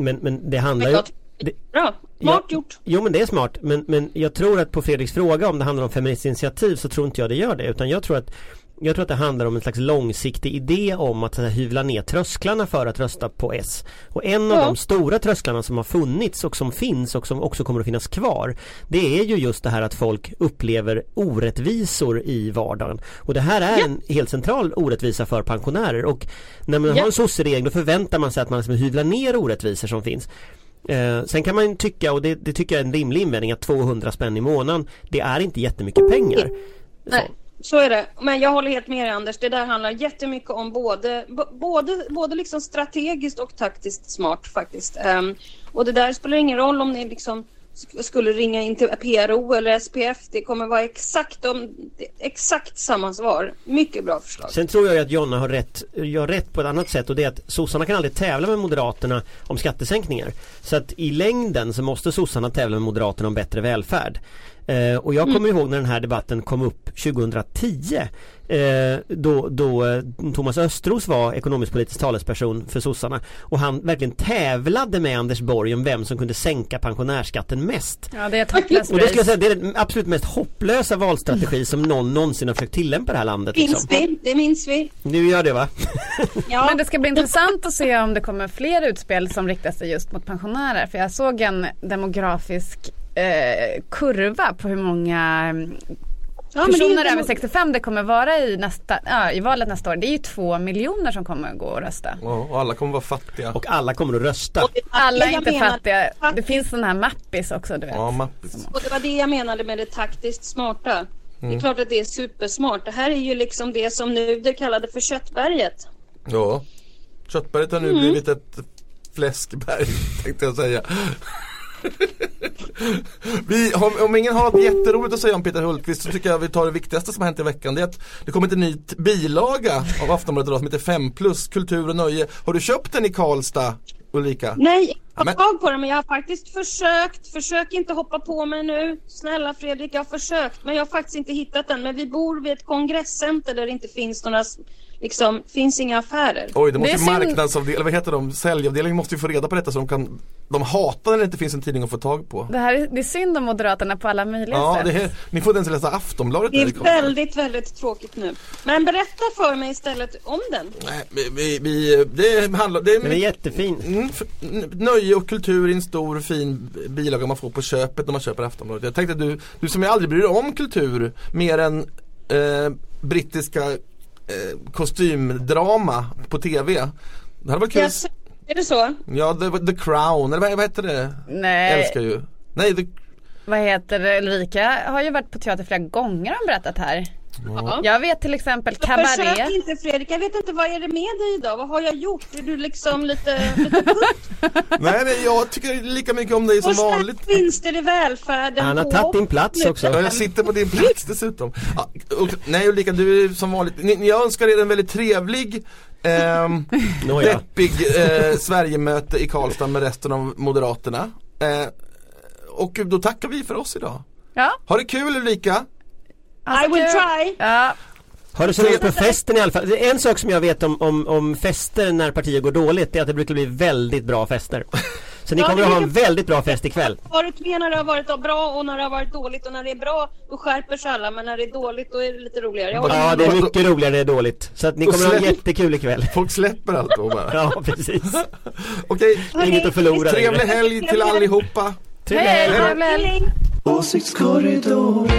Men, 0.04 0.16
men 0.16 0.50
det 0.50 0.58
handlar 0.58 0.92
Men 0.92 0.96
ju... 0.96 1.02
Det, 1.40 1.72
Bra, 1.72 1.94
smart 2.20 2.44
Ja. 2.50 2.56
gjort. 2.56 2.80
Jo 2.84 3.02
men 3.04 3.12
det 3.14 3.22
är 3.22 3.26
smart 3.26 3.58
men, 3.62 3.86
men 3.88 4.10
jag 4.14 4.34
tror 4.34 4.60
att 4.60 4.72
på 4.72 4.82
Fredriks 4.82 5.12
fråga 5.14 5.50
om 5.50 5.60
det 5.60 5.66
handlar 5.66 5.84
om 5.84 5.90
feministiskt 5.90 6.26
initiativ 6.26 6.76
så 6.76 6.90
tror 6.90 7.06
inte 7.06 7.22
jag 7.22 7.30
det 7.30 7.36
gör 7.36 7.56
det 7.56 7.64
utan 7.66 7.90
jag 7.90 8.04
tror 8.04 8.18
att 8.18 8.32
jag 8.82 8.96
tror 8.96 9.04
att 9.04 9.08
det 9.10 9.16
handlar 9.16 9.46
om 9.46 9.56
en 9.56 9.62
slags 9.62 9.80
långsiktig 9.80 10.56
idé 10.56 10.96
om 10.96 11.24
att 11.24 11.38
här, 11.38 11.48
hyvla 11.50 11.84
ner 11.84 12.02
trösklarna 12.02 12.66
för 12.68 12.86
att 12.86 13.00
rösta 13.00 13.30
på 13.30 13.54
S. 13.54 13.84
Och 14.10 14.26
en 14.26 14.52
av 14.52 14.58
Ja. 14.58 14.66
de 14.66 14.76
stora 14.76 15.20
trösklarna 15.20 15.64
som 15.64 15.78
har 15.78 15.84
funnits 15.84 16.44
och 16.44 16.56
som 16.58 16.72
finns 16.72 17.16
och 17.16 17.28
som 17.28 17.42
också 17.44 17.64
kommer 17.64 17.80
att 17.80 17.86
finnas 17.86 18.08
kvar 18.08 18.56
Det 18.88 19.20
är 19.20 19.24
ju 19.24 19.36
just 19.36 19.64
det 19.64 19.70
här 19.70 19.82
att 19.82 19.94
folk 19.94 20.34
upplever 20.40 21.04
orättvisor 21.14 22.22
i 22.26 22.52
vardagen. 22.52 23.02
Och 23.18 23.34
det 23.34 23.42
här 23.42 23.62
är 23.62 23.78
Ja. 23.80 23.86
en 23.86 24.02
helt 24.10 24.30
central 24.30 24.74
orättvisa 24.76 25.26
för 25.26 25.42
pensionärer 25.42 26.06
och 26.06 26.28
när 26.66 26.80
man 26.80 26.90
Ja. 26.96 27.02
har 27.02 27.06
en 27.06 27.12
sosseregel 27.12 27.64
då 27.64 27.70
förväntar 27.72 28.20
man 28.20 28.32
sig 28.32 28.44
att 28.44 28.50
man 28.50 28.60
liksom 28.60 28.76
hyvlar 28.76 29.04
ner 29.04 29.36
orättvisor 29.36 29.88
som 29.88 30.04
finns. 30.04 30.30
Eh, 30.90 31.24
sen 31.24 31.44
kan 31.44 31.56
man 31.56 31.76
tycka, 31.76 32.14
och 32.14 32.22
det, 32.22 32.36
det 32.36 32.54
tycker 32.54 32.76
jag 32.76 32.82
är 32.82 32.86
en 32.86 32.94
rimlig 32.94 33.22
invändning, 33.22 33.52
att 33.52 33.62
200 33.62 34.12
spänn 34.12 34.38
i 34.38 34.42
månaden 34.42 34.88
Det 35.10 35.20
är 35.20 35.40
inte 35.40 35.62
jättemycket 35.62 36.10
pengar. 36.10 36.50
Nej, 37.04 37.32
så 37.62 37.78
är 37.78 37.90
det. 37.90 38.06
Men 38.22 38.40
jag 38.40 38.52
håller 38.52 38.72
helt 38.72 38.88
med 38.88 39.06
dig 39.06 39.10
Anders. 39.10 39.38
Det 39.38 39.50
där 39.50 39.66
handlar 39.66 39.92
jättemycket 39.92 40.50
om 40.50 40.72
både, 40.72 41.26
både, 41.52 42.06
både 42.10 42.36
liksom 42.36 42.62
strategiskt 42.62 43.40
och 43.40 43.56
taktiskt 43.56 44.12
smart 44.12 44.48
faktiskt. 44.48 44.98
Um, 45.06 45.36
och 45.72 45.86
det 45.86 45.92
där 45.92 46.14
spelar 46.14 46.38
ingen 46.38 46.58
roll 46.58 46.82
om 46.82 46.92
ni 46.92 47.10
liksom 47.10 47.46
skulle 48.02 48.32
ringa 48.32 48.62
in 48.62 48.76
till 48.76 48.88
PRO 48.88 49.54
eller 49.54 49.80
SPF. 49.80 50.18
Det 50.32 50.42
kommer 50.42 50.68
vara 50.68 50.84
exakt, 50.84 51.46
om, 51.46 51.76
exakt 52.20 52.78
samma 52.78 53.14
svar. 53.14 53.54
Mycket 53.64 54.06
bra 54.06 54.20
förslag. 54.20 54.52
Sen 54.52 54.68
tror 54.68 54.88
jag 54.88 54.98
att 54.98 55.12
Jonna 55.12 55.40
har 55.40 55.50
rätt, 55.50 55.84
gör 55.94 56.28
rätt 56.28 56.54
på 56.54 56.62
ett 56.62 56.68
annat 56.68 56.90
sätt 56.90 57.10
och 57.10 57.16
det 57.16 57.24
är 57.24 57.28
att 57.28 57.42
sossarna 57.48 57.86
kan 57.86 57.96
aldrig 57.96 58.16
tävla 58.16 58.48
med 58.48 58.60
moderaterna 58.60 59.22
om 59.48 59.58
skattesänkningar. 59.58 60.32
Så 60.62 60.76
att 60.76 60.94
i 60.98 61.12
längden 61.12 61.74
så 61.74 61.82
måste 61.82 62.12
sossarna 62.12 62.50
tävla 62.50 62.76
med 62.76 62.82
moderaterna 62.82 63.28
om 63.28 63.34
bättre 63.34 63.62
välfärd. 63.62 64.20
Eh, 64.68 64.98
och 64.98 65.14
jag 65.14 65.34
kommer 65.34 65.50
ihåg 65.50 65.70
när 65.70 65.78
den 65.78 65.86
här 65.86 66.00
debatten 66.00 66.42
kom 66.42 66.62
upp 66.62 66.86
2010 66.86 68.02
eh, 68.48 68.58
då, 69.08 69.50
då 69.50 69.86
eh, 69.86 70.02
Thomas 70.36 70.58
Östros 70.58 71.08
var 71.08 71.34
ekonomisk-politisk 71.34 72.00
talesperson 72.00 72.66
för 72.68 72.80
sossarna 72.80 73.22
och 73.40 73.60
han 73.60 73.82
verkligen 73.86 74.12
tävlade 74.12 75.00
med 75.00 75.20
Anders 75.20 75.42
Borg 75.42 75.74
om 75.74 75.84
vem 75.84 76.06
som 76.06 76.18
kunde 76.18 76.34
sänka 76.34 76.80
pensionärsskatten 76.80 77.66
mest. 77.66 78.10
Ja 78.16 78.30
det 78.30 78.38
är 78.38 78.42
ett 78.42 78.52
hopplöst 78.52 78.92
Och 78.92 78.98
det 79.00 79.04
skulle 79.04 79.20
jag 79.20 79.26
säga, 79.26 79.38
det 79.38 79.48
är 79.48 79.56
den 79.56 79.74
absolut 79.76 80.08
mest 80.08 80.26
hopplösa 80.26 80.96
valstrategi 80.96 81.66
som 81.66 81.82
någon 81.82 82.14
någonsin 82.14 82.48
har 82.48 82.56
försökt 82.56 82.74
tillämpa 82.74 83.12
i 83.12 83.14
det 83.14 83.18
här 83.18 83.26
landet. 83.26 83.56
Minns 83.56 83.72
Liksom. 83.72 83.88
vi, 83.90 84.20
det 84.24 84.36
minns 84.36 84.68
vi. 84.68 84.92
Nu 85.02 85.28
gör 85.28 85.44
det 85.44 85.54
va? 85.54 85.68
Ja. 86.50 86.66
Men 86.70 86.78
det 86.78 86.86
ska 86.86 87.00
bli 87.00 87.10
intressant 87.10 87.66
att 87.66 87.74
se 87.74 87.98
om 88.00 88.14
det 88.14 88.22
kommer 88.22 88.48
fler 88.48 88.90
utspel 88.90 89.30
som 89.30 89.48
riktar 89.48 89.72
sig 89.72 89.90
just 89.92 90.12
mot 90.12 90.26
pensionärer. 90.26 90.88
För 90.88 90.98
jag 90.98 91.12
såg 91.12 91.42
en 91.42 91.66
demografisk 91.82 92.80
eh, 93.22 93.82
kurva 93.92 94.54
på 94.54 94.68
hur 94.68 94.76
många 94.76 95.20
mm, 95.50 95.78
ja, 96.54 96.66
det 96.66 96.72
personer 96.72 97.06
över 97.06 97.24
no- 97.24 97.28
65 97.28 97.72
det 97.72 97.80
kommer 97.80 98.04
vara 98.04 98.38
i, 98.38 98.58
nästa, 98.58 99.00
ja, 99.06 99.32
i 99.32 99.40
valet 99.40 99.68
nästa 99.68 99.90
år. 99.92 99.96
Det 99.96 100.08
är 100.08 100.12
ju 100.12 100.18
två 100.18 100.60
miljoner 100.60 101.12
som 101.12 101.26
kommer 101.26 101.54
gå 101.54 101.66
och 101.66 101.82
rösta. 101.82 102.18
Ja, 102.22 102.34
och 102.50 102.60
alla 102.60 102.74
kommer 102.76 102.92
vara 102.92 103.02
fattiga. 103.02 103.52
Och 103.54 103.68
alla 103.70 103.94
kommer 103.94 104.14
att 104.16 104.22
rösta. 104.22 104.62
Alla 104.90 105.26
är 105.26 105.32
inte 105.34 105.52
menar- 105.52 105.70
fattiga. 105.70 106.12
Det 106.36 106.44
finns 106.44 106.70
sådana 106.70 106.88
här 106.88 106.94
mappis 106.94 107.52
också 107.52 107.78
du 107.78 107.86
vet. 107.88 107.96
Ja, 107.96 108.12
mappis. 108.12 108.68
Och 108.74 108.80
det 108.84 108.90
var 108.92 109.00
det 109.00 109.08
jag 109.18 109.30
menade 109.30 109.64
med 109.64 109.78
det 109.78 109.86
taktiskt 109.92 110.44
smarta. 110.44 111.06
Det 111.40 111.46
Mm. 111.46 111.56
är 111.58 111.60
klart 111.62 111.80
att 111.80 111.90
det 111.90 112.00
är 112.00 112.04
supersmart. 112.06 112.86
Det 112.86 112.92
här 112.92 113.12
är 113.12 113.16
ju 113.16 113.36
liksom 113.36 113.74
det 113.74 113.94
som 113.94 114.14
Nuder 114.14 114.54
kallade 114.54 114.88
för 114.88 115.00
köttberget. 115.00 115.88
Ja. 116.28 116.64
Köttberget 117.28 117.72
har 117.72 117.80
nu 117.80 117.90
Mm. 117.90 118.00
blivit 118.02 118.28
ett 118.28 118.58
fläskberg 119.16 119.86
tänkte 120.24 120.46
jag 120.46 120.56
säga. 120.56 120.82
vi, 123.48 123.74
om, 123.74 123.92
om 124.02 124.16
ingen 124.16 124.36
har 124.36 124.44
något 124.44 124.64
jätteroligt 124.64 125.14
att 125.14 125.20
säga 125.20 125.36
om 125.36 125.44
Peter 125.44 125.62
Hultqvist 125.62 126.02
så 126.02 126.12
tycker 126.12 126.30
jag 126.30 126.40
vi 126.40 126.50
tar 126.50 126.66
det 126.66 126.72
viktigaste 126.72 127.14
som 127.14 127.22
har 127.22 127.26
hänt 127.26 127.40
i 127.40 127.44
veckan. 127.44 127.76
Det 127.76 127.82
är 127.82 127.86
att 127.86 128.00
det 128.26 128.32
kommit 128.32 128.52
en 128.52 128.60
ny 128.60 128.76
bilaga 128.98 129.76
av 130.04 130.12
Aftonbladet 130.12 130.48
idag 130.48 130.60
som 130.60 130.68
heter 130.68 130.80
5 130.80 131.12
plus 131.12 131.48
kultur 131.48 131.90
och 131.90 131.96
nöje. 131.96 132.28
Har 132.46 132.54
du 132.54 132.60
köpt 132.60 132.94
den 132.94 133.06
i 133.06 133.10
Karlstad 133.10 133.76
Ulrika? 134.12 134.56
Nej, 134.58 134.98
jag 135.16 135.26
har 135.26 135.34
tag 135.34 135.62
på 135.62 135.72
det 135.72 135.78
men 135.78 135.90
jag 135.90 135.96
har 135.96 136.04
faktiskt 136.04 136.54
försökt. 136.54 137.28
Försök 137.28 137.74
inte 137.74 137.94
hoppa 137.94 138.20
på 138.20 138.46
mig 138.46 138.64
nu. 138.64 139.00
Snälla 139.08 139.54
Fredrik, 139.54 139.94
jag 139.94 140.00
har 140.00 140.20
försökt 140.20 140.66
men 140.66 140.76
jag 140.76 140.82
har 140.82 140.90
faktiskt 140.90 141.16
inte 141.16 141.34
hittat 141.34 141.68
den. 141.68 141.82
Men 141.82 141.96
vi 141.96 142.06
bor 142.08 142.42
vid 142.42 142.54
ett 142.54 142.66
kongresscenter 142.66 143.56
där 143.56 143.66
det 143.66 143.72
inte 143.72 143.88
finns 143.88 144.26
några, 144.26 144.44
liksom, 145.00 145.44
finns 145.54 145.80
inga 145.80 145.98
affärer. 146.00 146.50
Oj, 146.56 146.72
det 146.72 146.80
måste 146.80 146.96
Det 146.96 147.00
ju 147.00 147.06
marknadsavdelningen, 147.12 147.84
vad 147.84 147.94
heter 147.94 148.12
de, 148.12 148.32
säljavdelningen 148.32 148.96
måste 148.96 149.16
ju 149.16 149.20
få 149.20 149.28
reda 149.28 149.48
på 149.48 149.56
detta 149.56 149.72
så 149.72 149.80
de 149.80 149.88
kan 149.88 150.20
De 150.50 150.62
hatar 150.62 151.12
när 151.12 151.18
det 151.18 151.24
inte 151.26 151.38
finns 151.38 151.54
en 151.54 151.62
tidning 151.62 151.84
att 151.84 151.90
få 151.90 151.98
tag 151.98 152.30
på. 152.30 152.48
Det 152.52 152.58
här 152.58 152.74
är, 152.74 152.88
det 152.88 153.00
är 153.00 153.04
synd 153.04 153.38
om 153.38 153.44
Moderaterna 153.44 153.98
på 153.98 154.08
alla 154.08 154.26
möjliga 154.26 154.58
Ja, 154.58 154.76
sätt. 154.84 154.94
det 154.94 155.02
är, 155.02 155.10
ni 155.30 155.42
får 155.42 155.58
inte 155.58 155.70
ens 155.72 155.84
läsa 155.84 155.96
Aftonbladet 155.96 156.52
Det 156.52 156.62
är 156.62 156.66
det 156.66 156.80
väldigt, 156.84 157.36
väldigt 157.36 157.76
tråkigt 157.76 158.16
nu. 158.16 158.34
Men 158.64 158.86
berätta 158.86 159.24
för 159.36 159.56
mig 159.56 159.72
istället 159.72 160.16
om 160.24 160.40
den. 160.52 160.68
Nej, 160.86 161.30
vi, 161.36 161.60
vi, 161.60 162.06
det 162.14 162.58
handlar, 162.58 162.82
det 162.82 162.92
är, 162.92 163.02
Den 163.02 163.12
är 163.12 163.16
jättefin. 163.16 163.76
Mm, 163.86 164.70
nöje 164.72 165.16
och 165.16 165.30
kultur 165.30 165.70
i 165.70 165.74
en 165.74 165.82
stor 165.82 166.20
fin 166.20 166.70
bilaga 166.90 167.28
man 167.28 167.38
får 167.38 167.50
på 167.50 167.62
köpet 167.62 168.06
när 168.06 168.12
man 168.12 168.22
köper 168.22 168.44
Aftonbladet. 168.44 168.84
Jag 168.84 168.96
tänkte 168.96 169.14
att 169.14 169.20
du, 169.20 169.40
du 169.60 169.70
som 169.70 169.84
ju 169.84 169.90
aldrig 169.90 170.10
bryr 170.10 170.20
dig 170.20 170.28
om 170.30 170.54
kultur 170.54 171.12
mer 171.34 171.58
än 171.58 171.80
eh, 172.30 172.70
brittiska 173.02 173.62
eh, 174.28 174.72
kostymdrama 174.72 176.06
på 176.30 176.38
TV. 176.38 176.74
Det 177.40 177.50
hade 177.52 177.60
varit 177.60 177.74
kul. 177.74 177.82
Yes. 177.82 178.06
Är 178.48 178.56
det 178.56 178.64
så? 178.64 178.94
Ja, 179.06 179.34
the, 179.34 179.66
the 179.66 179.76
Crown, 179.76 180.34
eller 180.34 180.42
vad, 180.42 180.52
vad 180.52 180.62
heter 180.62 180.84
det? 180.84 181.14
Nej, 181.28 181.82
Älskar 181.82 182.02
ju. 182.02 182.22
Nej, 182.54 182.76
the, 182.76 182.86
vad 183.46 183.60
heter 183.60 184.00
det? 184.00 184.18
Ulrika 184.18 184.84
har 184.88 185.02
ju 185.02 185.10
varit 185.12 185.32
på 185.32 185.40
teater 185.40 185.64
flera 185.64 185.80
gånger 185.80 186.32
har 186.32 186.48
berättat 186.48 186.78
här. 186.78 187.06
Ja. 187.46 187.80
Jag 187.84 188.00
vet 188.00 188.22
till 188.22 188.34
exempel 188.34 188.76
Försök 188.76 188.88
Cabaret. 189.18 189.50
inte 189.50 189.76
Fredrik, 189.76 190.12
jag 190.12 190.20
vet 190.20 190.36
inte 190.36 190.54
vad 190.54 190.66
är 190.66 190.80
det 190.80 190.88
med 190.88 190.94
dig 190.94 191.36
idag? 191.38 191.58
Vad 191.58 191.68
har 191.68 191.82
jag 191.82 191.96
gjort? 191.96 192.26
Är 192.38 192.42
du 192.42 192.58
liksom 192.58 193.06
lite, 193.06 193.54
lite 193.58 193.84
putt? 193.84 194.30
nej, 194.80 195.02
nej, 195.06 195.24
jag 195.24 195.50
tycker 195.50 195.82
lika 195.82 196.14
mycket 196.14 196.36
om 196.36 196.48
dig 196.48 196.62
som 196.62 196.72
Och 196.72 196.78
vanligt. 196.78 197.28
vinster 197.28 197.78
i 197.78 197.82
välfärden 197.82 198.66
Han 198.66 198.78
har 198.78 198.92
tagit 198.92 199.14
din 199.14 199.28
plats 199.28 199.66
också. 199.66 199.88
Ja, 199.88 200.02
jag 200.02 200.14
sitter 200.14 200.44
på 200.44 200.52
din 200.52 200.70
plats 200.70 201.04
dessutom. 201.04 201.54
Ja, 201.76 201.90
och, 202.20 202.30
nej 202.46 202.68
Ulrika, 202.68 202.92
du 202.92 203.26
är 203.26 203.30
som 203.30 203.52
vanligt. 203.52 203.84
Ni, 203.84 204.08
jag 204.08 204.24
önskar 204.24 204.48
er 204.48 204.62
en 204.62 204.68
väldigt 204.68 204.90
trevlig 204.90 205.66
ehm, 206.04 206.66
deppig 207.24 207.72
eh, 207.72 208.38
Sverigemöte 208.38 209.18
i 209.18 209.28
Karlstad 209.28 209.68
med 209.68 209.82
resten 209.82 210.12
av 210.12 210.34
Moderaterna. 210.38 211.12
Eh, 211.40 211.68
och 212.50 212.80
då 212.86 213.00
tackar 213.00 213.28
vi 213.30 213.44
för 213.44 213.56
oss 213.56 213.76
idag. 213.76 214.02
Ja, 214.34 214.52
Ha 214.68 214.78
det 214.78 214.86
kul 214.86 215.16
Ulrika! 215.18 215.66
Alltså 216.48 216.66
I 216.66 216.74
will 216.74 216.84
kul. 216.84 216.92
try. 216.92 217.36
Ja, 217.40 217.74
Har 218.34 218.48
du 218.48 218.54
så 218.54 218.64
roligt 218.64 218.82
på 218.82 218.92
festen 218.92 219.38
i 219.38 219.40
alla 219.40 219.52
fall? 219.52 219.70
Det 219.70 219.86
är 219.88 219.92
En 219.92 220.00
sak 220.00 220.20
som 220.20 220.30
jag 220.30 220.42
vet 220.42 220.64
om, 220.64 220.82
om, 220.82 221.08
om 221.08 221.36
fester 221.36 221.92
när 221.92 222.12
partier 222.12 222.42
går 222.42 222.52
dåligt 222.52 222.94
det 222.94 223.00
är 223.00 223.02
att 223.02 223.08
det 223.08 223.14
brukar 223.14 223.34
bli 223.34 223.46
väldigt 223.46 224.04
bra 224.04 224.26
fester. 224.28 224.64
Så 225.24 225.36
ni 225.36 225.42
Ja, 225.42 225.48
kommer 225.48 225.62
det 225.62 225.68
att 225.68 225.74
ha 225.74 225.82
en 225.84 225.90
väldigt 225.90 226.28
bra 226.28 226.42
fest 226.42 226.66
ikväll. 226.66 226.98
varit 227.12 227.40
med 227.40 227.60
när 227.60 227.70
det 227.70 227.78
har 227.78 227.84
varit 227.84 228.22
bra 228.24 228.48
och 228.56 228.66
när 228.66 228.78
det 228.78 228.84
har 228.84 228.90
varit 228.90 229.14
dåligt 229.14 229.46
och 229.48 229.54
när 229.54 229.64
det 229.64 229.72
är 229.72 229.76
bra 229.76 230.10
då 230.30 230.38
skärper 230.38 230.78
sig 230.78 230.92
alla 230.92 231.12
men 231.12 231.26
när 231.26 231.38
det 231.38 231.44
är 231.44 231.52
dåligt 231.52 231.92
då 231.92 232.04
är 232.04 232.14
det 232.14 232.20
lite 232.20 232.42
roligare. 232.42 232.72
Ja 232.72 233.16
det 233.16 233.26
är 233.26 233.32
mycket 233.32 233.66
roligare 233.66 233.92
när 233.92 233.92
det 233.92 234.00
är 234.12 234.16
dåligt. 234.16 234.52
Så 234.56 234.68
att 234.68 234.78
ni 234.78 234.86
kommer 234.86 235.06
att 235.06 235.14
ha 235.14 235.20
jättekul 235.30 235.74
ikväll. 235.74 236.06
Folk 236.14 236.32
släpper 236.32 236.74
allt 236.74 236.92
då 236.98 237.10
bara. 237.10 237.34
Ja 237.34 237.62
precis. 237.66 238.02
Okej, 238.88 239.20
Hörni, 239.34 239.48
Inget 239.48 239.66
att 239.66 239.74
förlora 239.74 240.10
trevlig 240.12 240.40
helg 240.40 240.88
till 240.88 241.02
allihopa! 241.02 241.74
Trevlig 242.06 242.86
helg. 242.86 243.22
Åsiktskorridoren 243.64 245.10